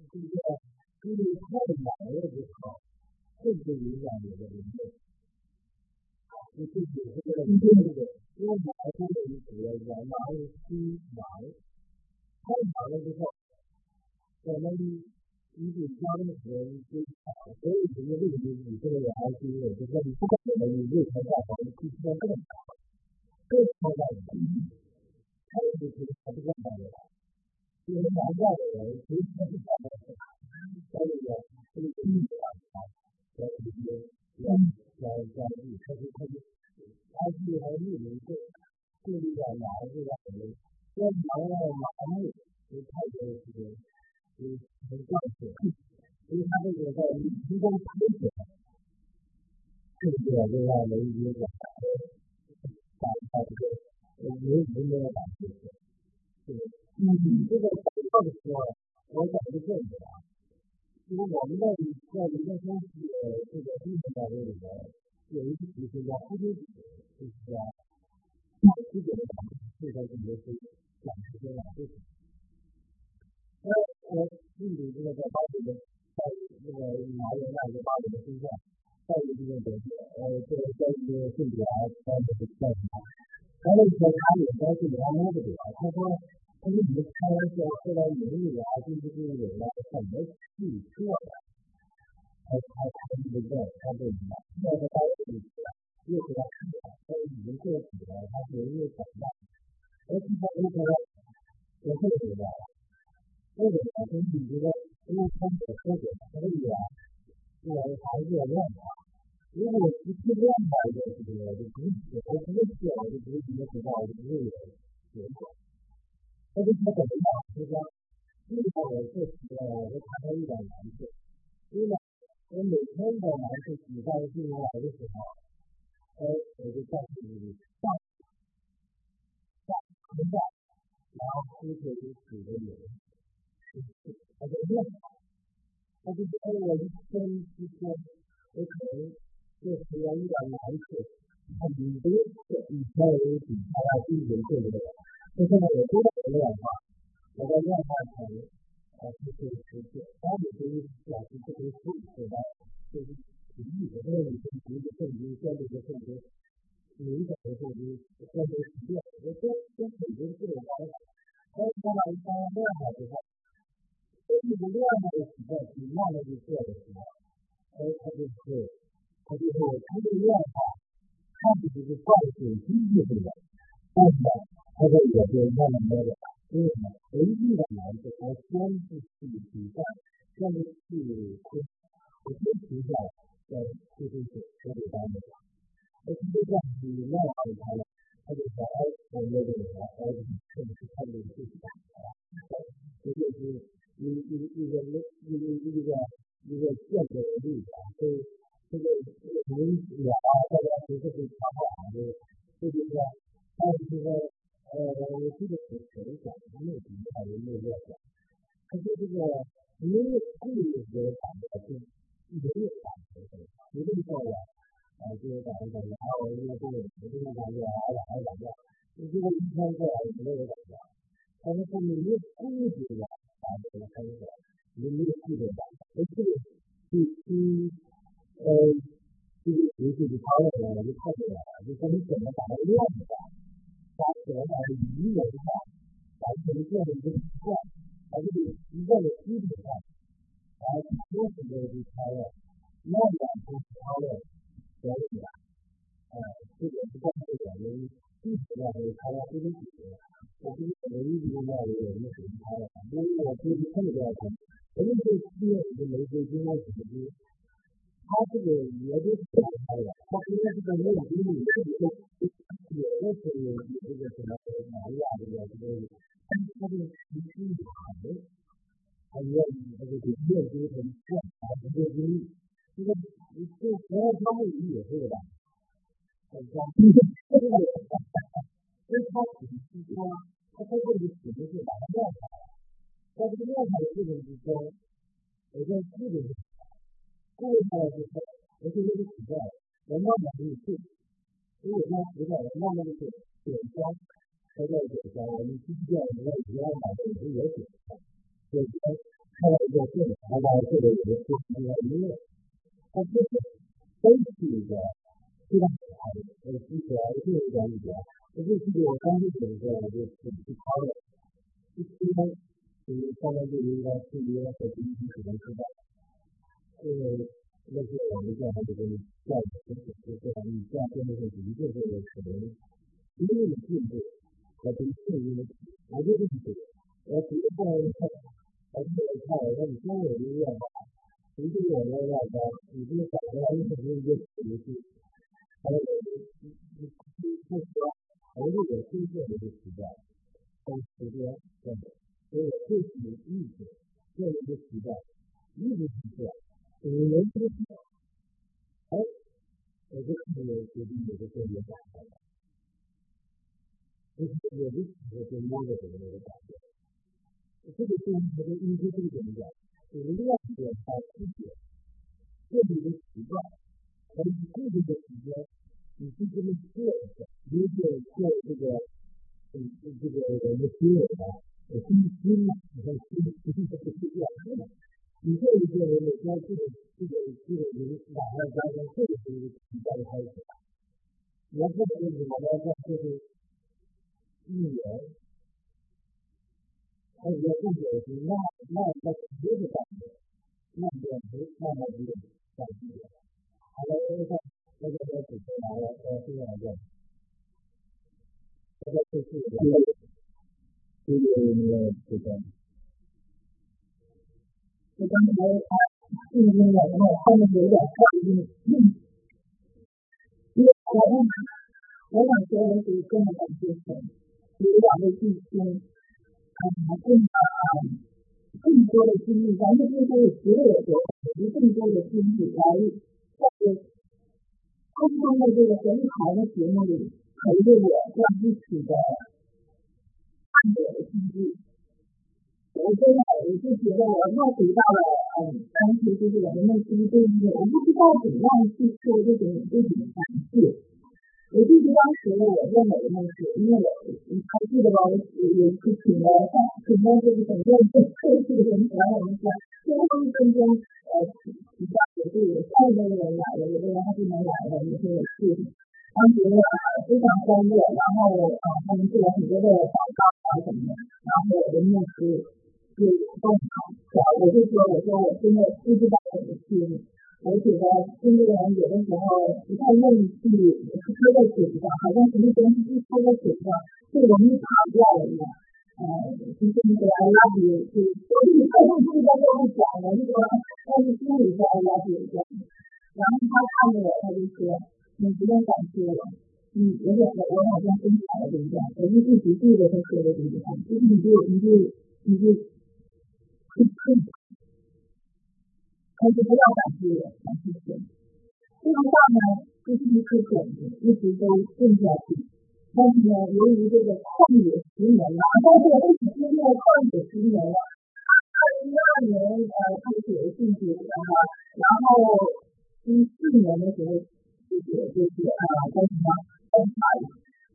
[0.09, 0.57] 这个。
[1.03, 1.51] 因为太
[1.84, 2.80] 买了之后，
[3.36, 5.03] 会不会影响你的灵动？
[6.56, 7.66] 你自己这个这
[7.97, 8.06] 个，
[8.38, 9.74] 因为买这个衣服要
[10.06, 10.14] 买
[10.70, 13.34] 新买，太买了之后，
[14.43, 16.62] 我们你得交的时候
[16.93, 17.26] 就少，
[17.58, 22.54] 所以人家为什么你这个也还是因为就是你不可能你日常下房必须要这么少，
[23.49, 24.30] 这超大的，
[25.49, 26.86] 还有就是还是这样的，
[27.89, 30.14] 因为买价的人其实他是买的。
[30.93, 31.34] 在这个
[31.74, 31.97] 这个地
[32.30, 32.38] 方
[32.78, 32.86] 啊，
[33.34, 33.66] 在这
[35.04, 36.39] 些在在在地，他就他就
[37.12, 38.32] 他是还立了一个
[39.04, 40.47] 建立在哪个地方呢？
[40.95, 42.24] 在哪个哪个
[42.70, 43.68] 有太多这个
[44.38, 44.47] 有
[44.89, 45.51] 很关键，
[46.30, 47.86] 因为他这个在提供推
[48.18, 48.32] 荐，
[49.99, 50.16] 这个
[50.47, 53.62] 就让人觉得把他这个
[54.24, 55.51] 有有没有感觉？
[56.45, 57.04] 对，嗯，
[57.49, 58.56] 这个广告的时候，
[59.10, 60.24] 我讲一个问题啊。
[61.12, 64.64] 因为我们在在人家公司的这个地方单位里面，
[65.36, 66.64] 有一个提出叫蝴蝶结，
[67.20, 67.60] 就是叫
[68.64, 69.36] 蝴蝶结的讲，
[69.84, 70.56] 这个是也是
[71.04, 71.91] 讲这些啊，就是。
[73.68, 73.70] 那
[74.16, 74.32] 我
[74.64, 76.24] 印度这个在巴黎的，在
[76.64, 76.80] 那个
[77.20, 78.47] 马来那个巴黎的身上，
[79.04, 81.76] 再一个就是说，呃，这个在一个性别啊，
[82.08, 82.95] 在这个在什么？
[83.60, 85.99] 还有一个他也在这里他摸着点，他说。
[86.64, 90.24] 他一直开玩笑，后来有女啊，就是这个人啊，怎么
[90.55, 91.36] 去做的？
[92.47, 95.43] 他他他这个在他这里嘛，现在他自己
[96.07, 99.28] 又给他看了，他已经做起来，他是因为怎么样？
[100.07, 102.47] 而且他如果我这个觉得，
[103.59, 104.72] 这个呢，就是你这个
[105.11, 106.80] 因为他所说的可以啊，
[107.59, 108.80] 这个还是要练的。
[109.51, 113.51] 如果不去练的话，就这个就不我不去，我就不会知
[113.84, 114.47] 道，我就不会有
[115.11, 115.51] 结果。
[116.54, 117.28] 他就说怎么样？
[117.58, 117.74] 就说，
[118.54, 119.58] 为什么我是呃，
[119.89, 121.10] 我查到一点难处，
[121.74, 121.89] 因为
[122.54, 125.16] 我每天的难处举在进来的时候，
[126.22, 126.30] 哎，
[126.62, 127.89] 我就告诉你，上
[129.66, 129.74] 上
[130.14, 130.38] 存在，
[131.18, 132.70] 然后出现一组的人，
[134.38, 134.78] 他就练，
[136.06, 137.18] 他就说我一天
[137.58, 137.89] 之间，
[138.54, 139.10] 我可能
[139.58, 141.01] 就出现一点难处，
[141.58, 142.22] 他你不用
[142.70, 144.78] 以前为底下要进行对不
[145.34, 145.44] 对？
[145.44, 146.64] 就现在有多少量化，
[147.34, 148.22] 我在量化层
[149.02, 152.38] 啊，就是实现，当你可以表示这个数字的，
[152.94, 153.18] 就是
[153.58, 156.22] 比例的这个已经一个瞬间，这样的一个瞬间，
[157.02, 157.98] 明显的就是
[158.30, 158.94] 关于实践，
[159.26, 160.94] 我这这肯定是有办法。
[161.58, 163.18] 但是当然当然练好之后，
[164.30, 167.02] 根据不练那个实践，你慢慢去做的时候，
[167.74, 168.70] 哎，他就是
[169.26, 170.78] 他就是他就练好，
[171.34, 173.34] 看起就是惯性机制性的，
[173.98, 174.30] 但是呢，
[174.74, 176.10] 他这也就慢慢慢的，
[176.50, 178.58] 因为呢，人际的难处，他先
[178.90, 179.82] 是比赛，
[180.34, 180.58] 先是
[180.90, 181.62] 去去
[182.26, 182.90] 去比赛，
[183.50, 183.62] 再
[183.98, 185.22] 就是去处理方面。
[186.06, 187.86] 而且这样子他了，
[188.26, 188.78] 他就说哎，
[189.14, 190.10] 我约定了，哎，
[190.52, 191.70] 是不是他就自己打
[192.02, 192.10] 啊？
[193.04, 193.62] 这就是
[194.02, 195.94] 一一一个一一个一个
[196.50, 198.18] 一个见证的例子啊，所以
[198.70, 198.86] 这个
[199.22, 201.98] 这个从远啊，大家其实是超好的，
[202.60, 202.90] 这就是
[203.56, 204.12] 但是说
[204.74, 207.94] 呃，我记得是谁讲的那句话，有没有讲？
[208.66, 209.22] 他说这个
[209.78, 211.78] 没有故意给感觉是
[212.34, 213.38] 没有感觉的，
[213.78, 214.34] 一定要有。
[214.98, 217.70] 啊，就是打一打，然后这个这个这个感觉啊，
[218.10, 218.50] 打一打架，
[218.96, 220.74] 你这个一天过来没有感觉，
[221.44, 224.26] 但是后面你故意的啊，这个开始，
[224.74, 225.70] 你没有记得吧？
[225.94, 226.34] 而这个
[226.90, 226.98] 第
[227.30, 227.70] 第
[228.42, 228.50] 呃，
[229.46, 230.26] 这个游戏的操
[230.58, 233.22] 作呢，就太对了，就说你怎么把它练出来，
[233.94, 235.46] 把怎么把它语言化，
[236.18, 237.54] 把怎么做的一个习惯，
[238.10, 239.68] 把这个习惯的基础上，
[240.58, 240.82] 然后
[241.14, 242.18] 多时间去操练，
[242.89, 244.06] 慢慢去操练。
[244.82, 245.28] 所以啊，
[246.12, 246.16] 呃，
[246.60, 249.88] 这个不光是我们一直要为他要自己解决，
[250.41, 254.28] 我觉得我们一直要为我们解决他的，因为我估计这么多钱，
[254.74, 256.89] 人家这企业已经没资金了，几十
[258.04, 258.47] 亿，他这个
[258.84, 261.88] 也就是这样开的，他现在这个没有经理，这个
[262.76, 264.36] 也就是有这个什么
[264.70, 265.88] 马亚这个这个，
[266.28, 268.20] 他这个实际好的，
[269.10, 272.28] 他愿意他就给业主很赚，啊，这个经理。
[272.76, 272.89] 这个
[273.36, 275.14] 你这国外商务也是的，
[276.32, 276.82] 很高，这
[277.39, 277.45] 个
[278.89, 279.95] 跟他只是说，
[280.54, 282.34] 他在这里只能是把它练出来，
[283.14, 284.74] 在这个练出来的过程之中，
[285.54, 286.18] 我在基本
[287.36, 288.22] 上，过出来之后，
[288.62, 289.34] 我就这个体验，
[289.90, 290.78] 我慢慢的去，
[291.60, 292.32] 所以我现在实在
[292.62, 293.10] 慢慢的去
[293.44, 293.78] 点香，
[294.54, 297.58] 才叫点香，我们基建我们主要买的也是也点
[297.90, 297.98] 香，
[298.54, 298.78] 点香，
[299.34, 302.14] 开了一个店，然后这个有个做什么音乐。
[302.94, 303.34] 它就是
[304.06, 304.78] 都是一个
[305.50, 306.94] 非常好的，呃，之前
[307.26, 307.90] 就是这样子，
[308.38, 310.94] 我就记得我刚开始的时候，我就去去考了，
[311.74, 311.98] 一天
[312.86, 315.66] 就是大概就应该是一个在第一天可能知道，
[316.84, 317.16] 因为
[317.72, 318.84] 那时候我们这样这个
[319.24, 322.44] 教育就是就是你这样真的是一个这个可能
[323.16, 323.96] 因为你进步
[324.58, 325.46] 和跟适应的，
[325.90, 326.60] 我就是这个，
[327.06, 328.10] 我只是后来看，
[328.74, 330.66] 而且我看我说你跟我一样吧。
[331.36, 332.36] 其实我们那个，
[332.74, 334.16] 你这个感觉还是很有意
[334.60, 334.68] 思，
[335.64, 335.78] 还有
[336.42, 337.76] 你你你不说，
[338.36, 339.88] 还是有新鲜的时间，
[340.66, 341.16] 还有时间，
[341.64, 341.92] 对的，
[342.30, 342.92] 所以这是
[343.30, 343.66] 意识，
[344.18, 344.92] 这一个时代，
[345.56, 346.34] 意识是这样，
[346.90, 347.88] 年之后，
[348.90, 348.98] 哎，
[349.90, 352.12] 我就看到有决定有个特别感慨的，
[354.18, 356.56] 就是我的时候跟那个时候的感觉，
[357.64, 359.48] 这个对于这个意识是怎么讲？
[359.94, 360.26] 有量
[360.58, 361.48] 点到区别，
[362.50, 363.32] 这里的习惯
[364.10, 365.32] 和你固定的时间，
[365.98, 368.66] 你去这么做一下，如果做这个，
[369.54, 371.24] 嗯，这个我们新人啊，
[371.70, 371.88] 我新
[372.22, 374.26] 新你看新新这个是这样
[374.58, 374.66] 的，
[375.23, 376.62] 你做一个人每天这个
[376.97, 377.12] 这个
[377.47, 380.33] 这个人晚上加上这个是一个习惯的开始，
[381.51, 383.05] 然后就是我们说就是
[384.47, 384.79] 一年。
[387.21, 388.33] 还有个重点是那
[388.71, 389.11] 那在
[389.43, 390.07] 别的方面，
[390.75, 392.12] 那点没那么一个
[392.55, 392.95] 感觉。
[393.59, 394.39] 好了，这个
[394.79, 396.79] 这个这个主持来了，呃，这个来着，
[398.79, 399.83] 这个就是这个
[401.07, 401.19] 这个
[401.59, 402.39] 那个这个，
[404.96, 405.30] 我刚才
[405.66, 405.74] 他
[406.32, 408.38] 这个那个什么后面有点差一点，
[410.54, 410.96] 因为我
[412.12, 413.86] 我想说的是跟我们就是
[414.60, 415.82] 有两个弟兄。
[416.54, 416.64] 啊，
[417.04, 417.39] 更啊
[418.62, 420.08] 更多的精力，咱们这些
[420.39, 420.94] 所有的投
[421.52, 422.62] 更多的精力来
[423.36, 423.44] 在
[424.94, 428.94] 沟通的这个很好的节目里陪着我在一起的
[430.54, 431.58] 看我的经历。
[432.74, 435.00] 我真的我就觉得我又回到了
[435.34, 440.18] 嗯，当时就是我们内心对于我不知道怎样去说这种这种感
[440.50, 440.74] 谢。
[441.54, 444.98] 我记得当时我认为的是，因为我还记得吧？
[445.06, 449.46] 我有一次请了上请了就是整个这特殊的人来我们说，
[449.86, 451.14] 最后一分钟呃，
[451.78, 455.54] 比较也是有三个人来了，有的人还不能来了，你说我去，
[456.14, 456.42] 当时
[457.06, 458.50] 非常欢乐，然后，
[458.90, 462.42] 他们做了很多的广告啊什么的，然后我的牧师
[463.12, 463.56] 就跟我
[464.14, 466.80] 讲，我就说我说我真的不知道怎么去，
[467.43, 467.84] 我觉得
[468.24, 469.24] 中国人有的时候
[469.68, 473.68] 不太愿意去说在嘴上，好像什么东西一说在嘴上
[474.16, 475.43] 就容易跑掉一样。
[475.93, 476.04] 呃，
[476.58, 480.32] 其实那个 I love you 就所以各种不知道都会讲的那个，
[480.88, 482.47] 但是心里是 I love you 这样。
[483.14, 484.80] 然后他看着我，他就说。
[485.16, 486.18] 你不用感谢我，
[486.74, 488.76] 你我我我好像跟错了对不对？
[488.97, 491.68] 我是一直记得他说的这句话，就是你就你就
[492.26, 492.49] 你就，
[496.18, 497.98] 他就不要感谢我，感谢神。
[498.80, 499.40] 这句话呢，
[499.86, 501.48] 就是一颗种子，一直都
[501.78, 502.38] 种下去。
[502.94, 507.74] 但是呢，由于这个旷野十年了，但是我一直经历了旷野十年了。
[507.74, 511.30] 二零一二年呃开始进去的哈，
[511.82, 512.14] 然后
[513.10, 514.22] 一四年的时候。
[514.74, 515.62] 就是就是啊，
[515.94, 516.26] 叫什么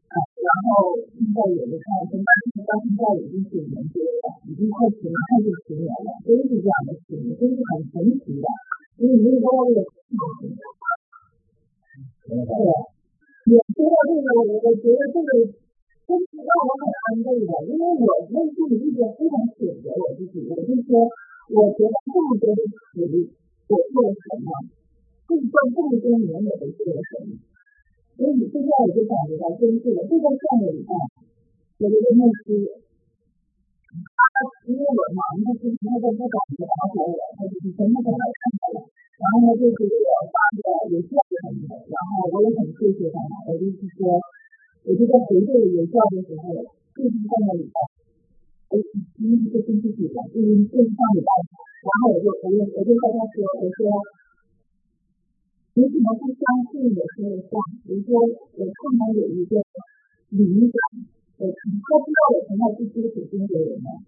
[0.09, 1.77] 啊，然后现在有的。
[1.79, 2.29] 看灯牌，
[2.65, 6.97] 到现在已经九年多了，已经快十快就十年了，都是这样的。
[7.05, 7.95] 事情，都是很神
[8.25, 8.45] 奇的。
[8.97, 9.85] 所以那个那个，
[12.29, 12.33] 对，
[13.49, 15.31] 也说到这个，我我觉得这个
[16.09, 21.05] 真是让我很安慰的，因为我内心里一直非常谴责我自己，我就说，
[21.53, 22.61] 我觉得这么多的。
[22.97, 23.31] 努力，
[23.69, 24.51] 我做了什么？
[25.29, 27.37] 这么这么多年我都做了什么？
[28.19, 30.91] 所以现在我就感觉到，真是的，就在上个礼拜，
[31.79, 32.67] 我的牧师，
[33.87, 34.19] 他
[34.67, 38.41] 因为我嘛，他之前他在不敢来找我，他就是什么都来看
[38.75, 38.91] 我，
[39.23, 41.15] 然后呢就是我发个邮件，
[41.71, 44.19] 然后我也很谢谢他，我就是说，
[44.83, 46.59] 我就在回这个邮件的时候，
[46.99, 47.79] 就是上个礼拜，
[48.75, 48.83] 我
[49.23, 51.31] 因为是星期几了，就是就是上礼拜，
[51.87, 54.18] 然后我就我就我就跟他说，我说。
[55.79, 56.43] 你怎么不相
[56.75, 57.63] 信我说的话？
[57.87, 59.63] 比如说，我看到有一个
[60.35, 61.07] 灵感，
[61.39, 64.03] 我不知道我从来不接触中国人呢。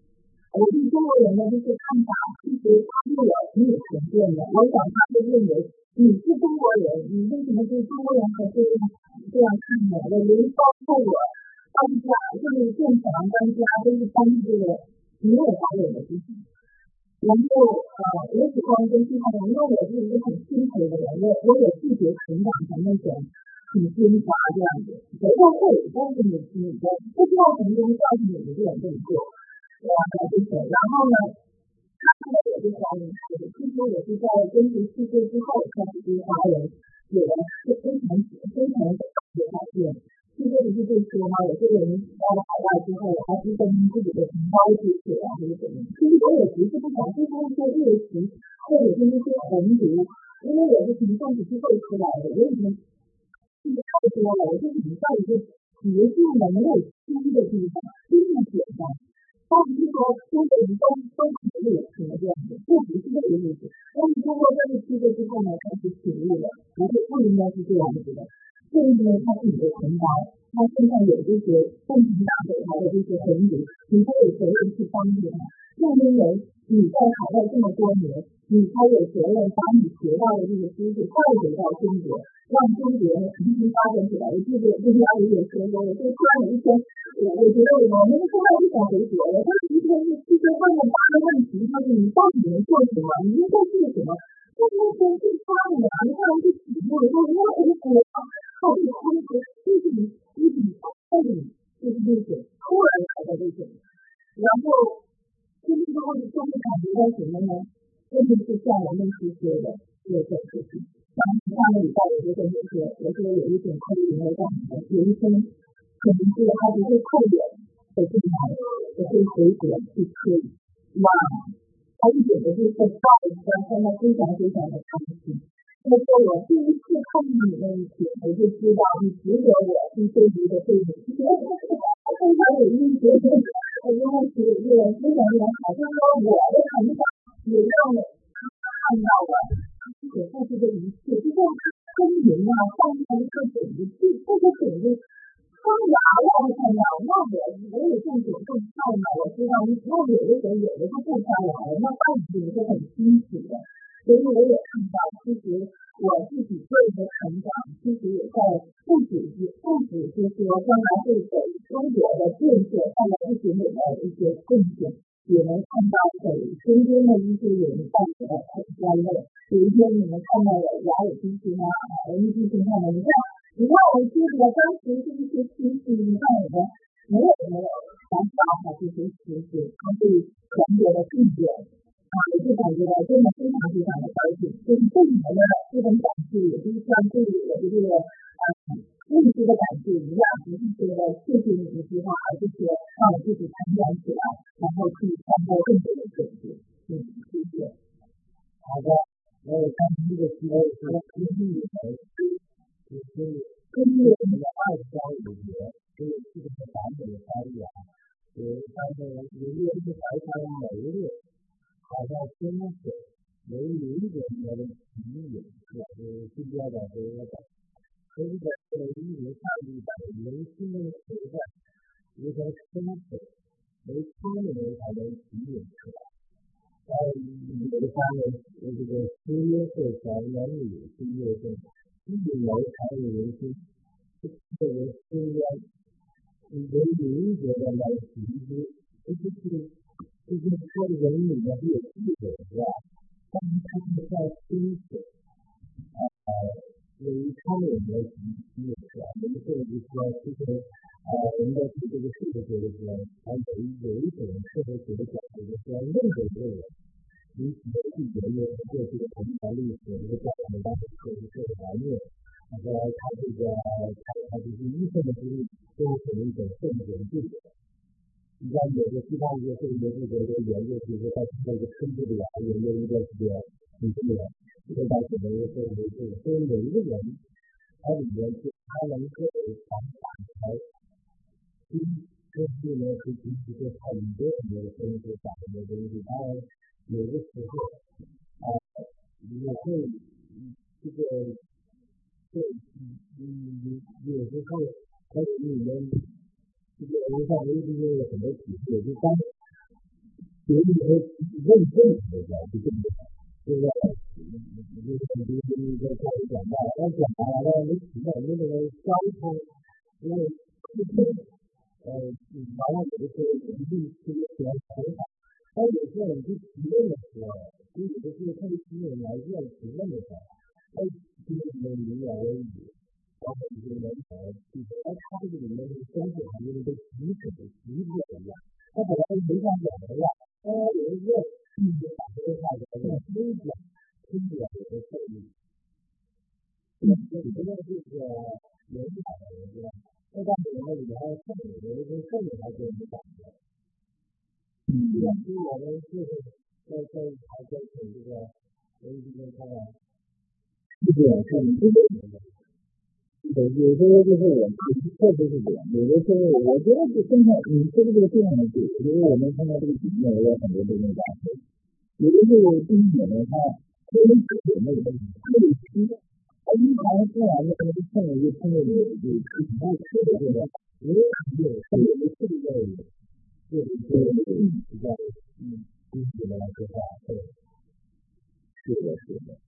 [0.50, 2.10] 我对中国人的这些看法，
[2.42, 4.42] 其实是我挺有成见的。
[4.50, 8.74] 我想他会认为你是中国人，你为什么对中国人还这样
[9.30, 9.94] 这样看呢？
[10.10, 11.14] 我连包括我
[11.70, 14.74] 搬家，就是建房搬家，都是搬这个
[15.22, 16.34] 没有华人的地方。
[17.20, 17.52] 然后
[18.00, 18.02] 呃，
[18.32, 23.12] 我喜欢跟其他人，因为我是一个很辛苦的人，我我有拒绝成长的那种
[23.76, 29.12] 很坚持这样子，谁都会，但是你你的不需要成功告诉你一个人这么做，
[29.84, 31.16] 然后就是，然后呢，
[32.00, 33.04] 他现在我就发现，
[33.52, 34.24] 其实我是在
[34.56, 36.72] 跟随世界之后开始对华人
[37.12, 37.32] 有了
[37.84, 38.16] 非常
[38.48, 39.00] 非常的
[39.52, 39.92] 发现。
[40.40, 41.36] 世界不是这说吗？
[41.44, 41.84] 有些人
[42.16, 45.84] 到了海外之后，还是跟自己的同胞接触啊，或者怎么？
[46.00, 48.24] 其实我也不是不想，就是一些猎奇，
[48.64, 49.84] 或者是一些红毒，
[50.48, 57.76] 因为我是从政治机构出来的，我已经听的太多了，我就想在一个学术能力低的地方，
[58.08, 58.88] 真的简单。
[59.44, 59.98] 他不是说
[60.32, 60.84] 中国人都
[61.20, 63.68] 都可以什么这样子，这不是这个意思。
[63.92, 66.48] 但是通过这个机构之后呢，开始醒悟了，
[66.80, 68.24] 不是不应该是这样子的。
[68.70, 70.06] 正因为他自己的同胞，
[70.54, 73.58] 他身上有这些共同党给他的这些红利，
[73.90, 75.36] 你才有责任去帮助他。
[75.80, 76.38] 正因为
[76.70, 78.14] 你在海外这么多年，
[78.46, 82.14] 你才有责任把你学到的这个知识带回到中国，
[82.46, 84.30] 让中国重新发展起来。
[84.30, 89.42] 我记得之前我也说过，我就突然有一天，我我觉得我们现在不想回国了。
[89.42, 93.08] 但是一天是世界问了八个问题，就是你到底能做什么？
[93.26, 94.14] 你应该做什么？
[94.54, 97.98] 这些东西发的，你不能去体会，说因为回国。
[98.14, 98.14] 靠
[98.60, 99.30] 这个工资，
[99.64, 100.76] 就是你一笔
[101.08, 101.48] 带你
[101.80, 103.64] 就是这种突然来的这种，
[104.36, 105.00] 然后
[105.64, 107.52] 进去之后就会感觉到什么呢？
[108.10, 110.84] 真的是像我们所说的这个事情。
[111.10, 117.40] 像上个礼拜我就跟你说，我说有一种扣零的状态，有一天可能是他不会扣脸
[117.96, 118.36] 的进来，
[118.96, 120.36] 我会回国去催。
[121.00, 121.08] 哇，
[121.98, 124.90] 他一点都不会抱怨，他非常非常的开
[125.24, 125.40] 心。
[125.80, 130.84] 他说我第一次看你那一天，我就知道你值得我去追逐的对你。
[131.08, 137.00] 非常有意思，我因为是一个非常非常好，就是说我的成长
[137.48, 139.34] 也让他看到了
[140.04, 141.40] 所付出的一切，就像
[141.96, 145.00] 耕耘啊，放下一颗种子，这这个种子
[145.64, 146.28] 发芽了，
[146.60, 147.34] 看到，那我
[147.72, 153.56] 我也种种种菜嘛，我知道，那有的时候有的它不发芽了，那到底是很辛苦的。
[154.00, 154.96] 所以我也看到，
[155.30, 155.62] 其实
[156.02, 157.46] 我自己个人的成长，
[157.78, 161.38] 其实也在不止是不止是说将来会给
[161.70, 164.90] 中国的建设带来一点点的一些贡献，
[165.30, 165.94] 也能看到
[166.26, 166.34] 给
[166.66, 169.06] 身边的一些人带来很欢乐。
[169.54, 171.70] 有一天你们看到了雅鲁基金啊，
[172.10, 173.10] 雅鲁基金看到你看，
[173.54, 176.58] 你看我记得当时这些亲戚，你看我们
[177.06, 177.66] 没有没有
[178.10, 181.38] 想法和这些亲戚，他对全国的贡献
[182.40, 184.50] 就感觉到真的非常非常的高兴。
[184.64, 188.44] 就是对你们的这种感谢，也就是像对我的这个啊
[189.10, 189.92] 认知的感谢。
[189.94, 190.86] 一样，不是说
[191.26, 191.36] 谢。
[191.40, 194.22] 谢你一句话，而是说让我自己成长起来，
[194.60, 196.42] 然后去传播更多的东西。
[196.88, 196.92] 嗯，
[197.30, 197.32] 谢。
[197.50, 197.74] 谢。
[198.60, 198.88] 好的，
[199.44, 201.96] 那我看这个题目是根据我们
[202.86, 203.14] 就是
[203.70, 205.50] 根据我的二十章里面，
[205.96, 207.82] 这个这个版本的翻译啊，
[208.34, 210.28] 有他们有一个是白山
[210.70, 211.10] 每一个
[211.90, 212.86] 好像真是
[213.50, 215.82] 有有一点点的歧义，是吧？
[215.98, 217.34] 就是新疆的这个的，
[218.14, 219.90] 所以在这个一零上一百
[220.22, 221.34] 零七年的时代，
[222.14, 222.38] 一个
[222.70, 222.78] 生
[223.10, 223.18] 死
[223.86, 225.98] 为聪明人才能体验出来。
[226.86, 228.92] 在有的方面，这个
[229.26, 231.50] 失约会传男女失约会，
[232.06, 232.14] 一
[232.46, 233.54] 来才有人心，
[234.22, 235.42] 这个失约，
[236.50, 237.82] 人民觉得来
[238.14, 238.48] 提出，
[239.04, 239.70] 这就是
[240.38, 242.62] 就是说人里面是有智慧是吧？
[243.32, 244.14] 但是他们在
[244.46, 244.94] 心思，
[245.90, 246.30] 呃，
[247.02, 248.14] 由于他们来提
[248.54, 249.90] 提出来，我们这个就说
[250.22, 250.62] 其实。
[251.00, 251.10] 呃，
[251.40, 252.92] 我们在对这个社会学的时候，
[253.24, 253.40] 还有
[253.82, 254.20] 有一种
[254.52, 256.60] 社会学的角度，就是说任何一个人，
[257.40, 261.88] 你只要去研究过去的文化历史，这个教育当时社会社会环境，
[262.62, 267.32] 然后他这个他他就是一生的经历，都是属于一种社会学的记录。
[268.40, 270.16] 你像有的其他一些社会学记者
[270.48, 273.28] 研究，比如说在这个村子里啊，研究一段时间，
[273.84, 274.16] 你这个
[274.64, 276.96] 这个大学的一个社会学记录，所以每一个人
[277.84, 280.56] 他里面是他能够传达出来。
[282.32, 286.00] 根据呢，是其实是很多很多的东西，讲很多东西。
[286.00, 286.40] 当然，
[286.96, 287.52] 有的时候
[297.44, 299.04] 个文化里面有很多体会，就当
[300.46, 302.84] 有的时候认证的时候就更多，
[303.44, 303.66] 对不对？
[304.20, 307.79] 就是比如说你在家里讲话，那讲完了，你
[356.60, 361.32] 觉得是真的，你说的这个非常的对，因为我们看到这个经典也有很多这种感受。
[362.00, 363.32] 有的时候经典的话，
[363.88, 364.94] 可能是有那个特
[365.72, 365.98] 殊。
[366.50, 369.32] 一般自然的，可能碰到一碰到有有很
[369.62, 370.42] 大特别的，
[370.82, 372.42] 也有有特别的特别
[372.74, 372.82] 的，
[373.46, 374.02] 就是说
[374.66, 374.90] 比较
[375.38, 376.74] 嗯，具体的来说话，
[377.06, 377.14] 对，
[378.66, 379.38] 是的，是的。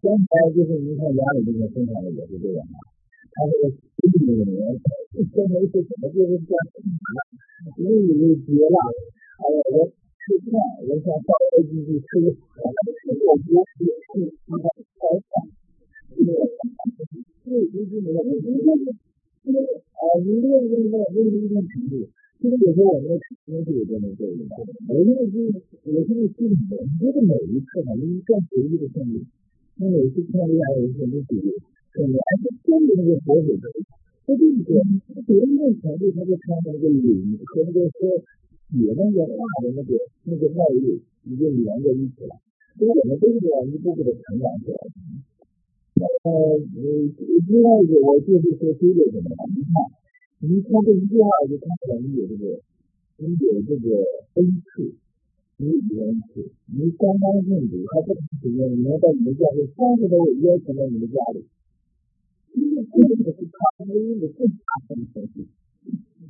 [0.00, 2.78] 刚才就是您看家里这个分享的也是这样的，
[3.34, 4.46] 他这个心里
[5.22, 6.58] 面一说没事，怎么就是这样，
[7.78, 8.78] 日日绝了，
[9.38, 9.86] 还有我
[10.18, 10.58] 吃饭，
[10.88, 14.66] 我想稍微继续吃，我不是是是那个
[14.98, 15.46] 早饭。
[16.12, 16.34] 这个
[17.44, 18.18] 这个就是什么？
[18.34, 19.58] 就是
[19.94, 21.38] 啊，你这个这个问题。
[21.42, 22.06] 一定程度，
[22.38, 23.14] 其实有时候我们的
[23.46, 24.54] 经是有这么这个的。
[24.88, 25.34] 我现在是，
[25.86, 29.22] 我现在心里面，你这个每一次呢，你更随意的胜利，
[29.78, 31.54] 那每次看这样有什么比喻？
[31.94, 33.54] 本来是真的那个活水
[34.24, 34.80] 他就是说，
[35.26, 38.00] 别人那程度，他就看那个领和那个说
[38.70, 39.90] 写那个话的那个
[40.24, 40.94] 那个脉络，
[41.26, 42.38] 已经连在一起了。
[42.78, 44.94] 所以我们都是这样一步步的成长起来的。
[46.24, 46.58] 呃，
[47.48, 49.28] 另外一个我就是说这个什么？
[49.52, 49.74] 你看，
[50.40, 52.62] 你看这一句话就看出来你有这个，
[53.18, 54.02] 你有这个
[54.34, 54.94] 恩赐，
[55.58, 57.76] 你有恩赐，你相当幸福。
[57.92, 61.44] 他这个时间，你要到你们家里，三十多位邀请到你们家里，
[62.52, 63.56] 这个这个是他
[63.88, 65.48] 唯一的最大的东西。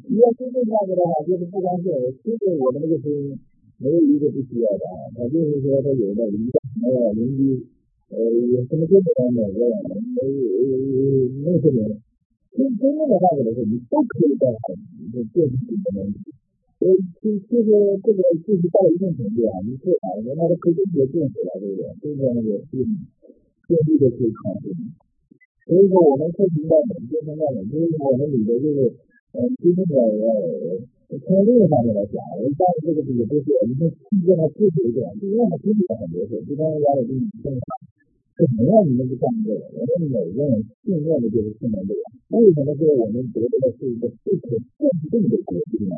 [0.08, 1.90] 你要真正下去的话，就是不光是
[2.22, 3.38] 听着我的那个声音，
[3.78, 4.84] 没有一个不需要的，
[5.16, 6.50] 他就是说他有的邻
[6.84, 7.66] 呃邻居。
[8.12, 9.72] 呃，有什么这方面的，呃
[10.20, 10.20] 呃
[11.48, 11.96] 那些人，
[12.52, 14.52] 其实真正的话来说，你都可以在
[15.16, 16.12] 这电视里面，
[16.84, 16.92] 呃，
[17.24, 17.72] 就就是
[18.04, 21.88] 这个就是到一定程度啊，你最好人家都可以直接电视了，对不对？
[22.04, 22.84] 就是那个电
[23.66, 24.76] 电力的可以控制。
[25.66, 28.78] 所以说我们测评到每一个方面，就是我们里头就是
[29.32, 37.64] 呃，今天的呃，从这个方面来讲，我们当然这个这个都是我们期间的具体一点，另外经历了很多事，就刚才杨老师你分享，
[38.36, 40.52] 是同样你们是干这个，我们每个人
[40.84, 42.02] 训练的就是训练这个，
[42.36, 45.94] 为什么说我们得到的是一个不可限定的国际呢？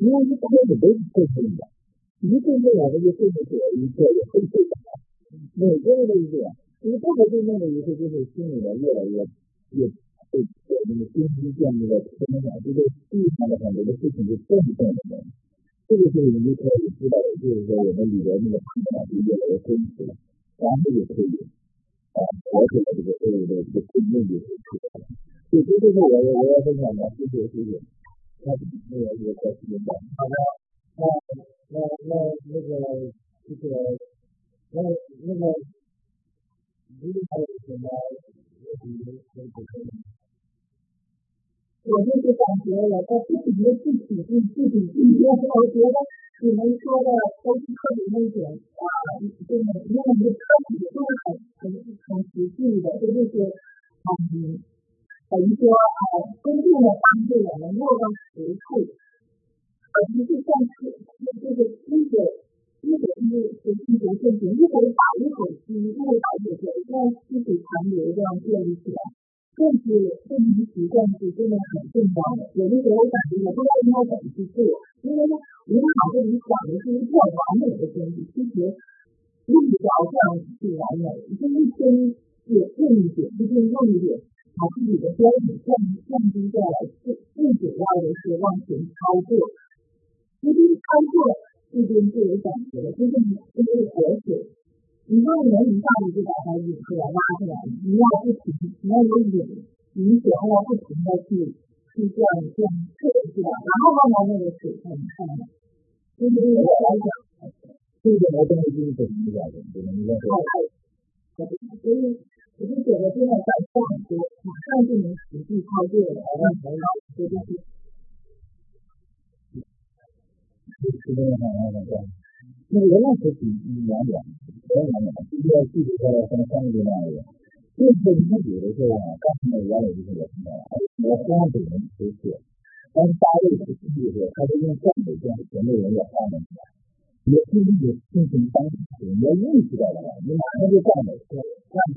[0.00, 1.68] 因为一开始都是限定的，
[2.24, 4.74] 一定定我们就限定出一个有黑色的，
[5.54, 6.26] 每个人的一
[6.82, 9.20] 你不可对面的一个就是心里面越来越
[9.76, 9.86] 越
[10.32, 10.40] 对
[10.88, 15.20] 那个心机建立了什么讲，就是地上的很多的事情就更不动的。
[15.86, 20.16] 这个时候你就可以知道，就是说我们里边那个判断就越来越真实了，
[20.56, 21.36] 然后就可以
[22.16, 24.48] 啊，了解这个所有的这个经验就出
[24.80, 25.06] 来了。
[25.50, 27.76] 所以这就是我我要分享的，谢谢谢谢。
[28.40, 28.56] 那
[28.88, 29.92] 那个这个开始吧。
[30.16, 30.34] 好的，
[30.96, 31.76] 那
[32.08, 32.16] 那
[32.48, 33.12] 那那个
[33.44, 33.68] 这个
[34.72, 34.80] 那
[35.28, 35.44] 那个。
[36.90, 37.06] 我
[42.04, 45.32] 就是感觉我，在不停的具体、具体、具体，我
[45.70, 45.96] 觉得
[46.42, 47.08] 你们说的
[47.42, 48.36] 都是特别那种，
[49.48, 50.34] 就是因为你的
[50.92, 51.26] 都是很
[51.56, 53.32] 很很实际的，这就是
[54.34, 54.58] 嗯，
[55.30, 58.02] 等于说啊，真正的帮助我们落到
[58.34, 58.66] 实处，
[59.94, 60.98] 而不是像是
[61.40, 62.49] 就是理解。
[62.80, 63.16] 一会儿
[63.60, 68.98] 是是一会儿进行，一会儿打一会儿吸，一会儿打一会儿吸，这样细水长流这样建立起来，
[69.52, 69.84] 这是
[70.24, 72.48] 这一习惯是真的很重要的。
[72.56, 74.64] 有的时候我感觉我不知道应该怎么去做，
[75.04, 75.34] 因为呢，
[75.68, 78.72] 我们脑子里想的是一套完美的东西，其实
[79.44, 80.26] 用不着这样
[80.56, 81.04] 去完美，
[81.36, 82.16] 就一天
[82.48, 84.16] 也用一点，一天用一点，
[84.56, 85.68] 把自己的标准降
[86.08, 89.36] 降低下来，最最主要的是往前操作，
[90.40, 91.39] 一边操作。
[91.72, 93.12] 一边就有感觉了，就是
[93.54, 94.42] 就是活水，
[95.06, 97.54] 你不能一下子就把它引出来拉出来，
[97.86, 98.50] 你要不停，
[98.82, 99.38] 你要有引
[99.94, 101.54] 你水，要不停的去
[101.94, 103.48] 去这样这样测是吧？
[103.54, 105.46] 然后慢慢那个水才能上来。
[106.18, 107.54] 就是对我来讲，
[108.02, 111.46] 这个来讲就是怎么讲的，怎么讲？
[111.80, 112.18] 所以
[112.58, 113.78] 我就觉得现在在上
[114.10, 116.74] 多，马上就能实际操作了，然后才
[117.14, 117.54] 这就是。
[120.88, 121.92] 是这样的，
[122.72, 123.50] 那个原来是比
[123.84, 124.16] 两点，
[124.72, 127.20] 两点的，必须要具体到什么三个阶段来讲。
[127.76, 130.62] 这个你比如说啊，刚才原来就是我听到了，
[131.02, 132.32] 我光给人出去，
[132.92, 136.38] 但是大卫是第一个，他是用赞美这样前面人也赞美
[137.24, 141.40] 你，也必须得进行当时，你要意识到了，你马上就赞美，赞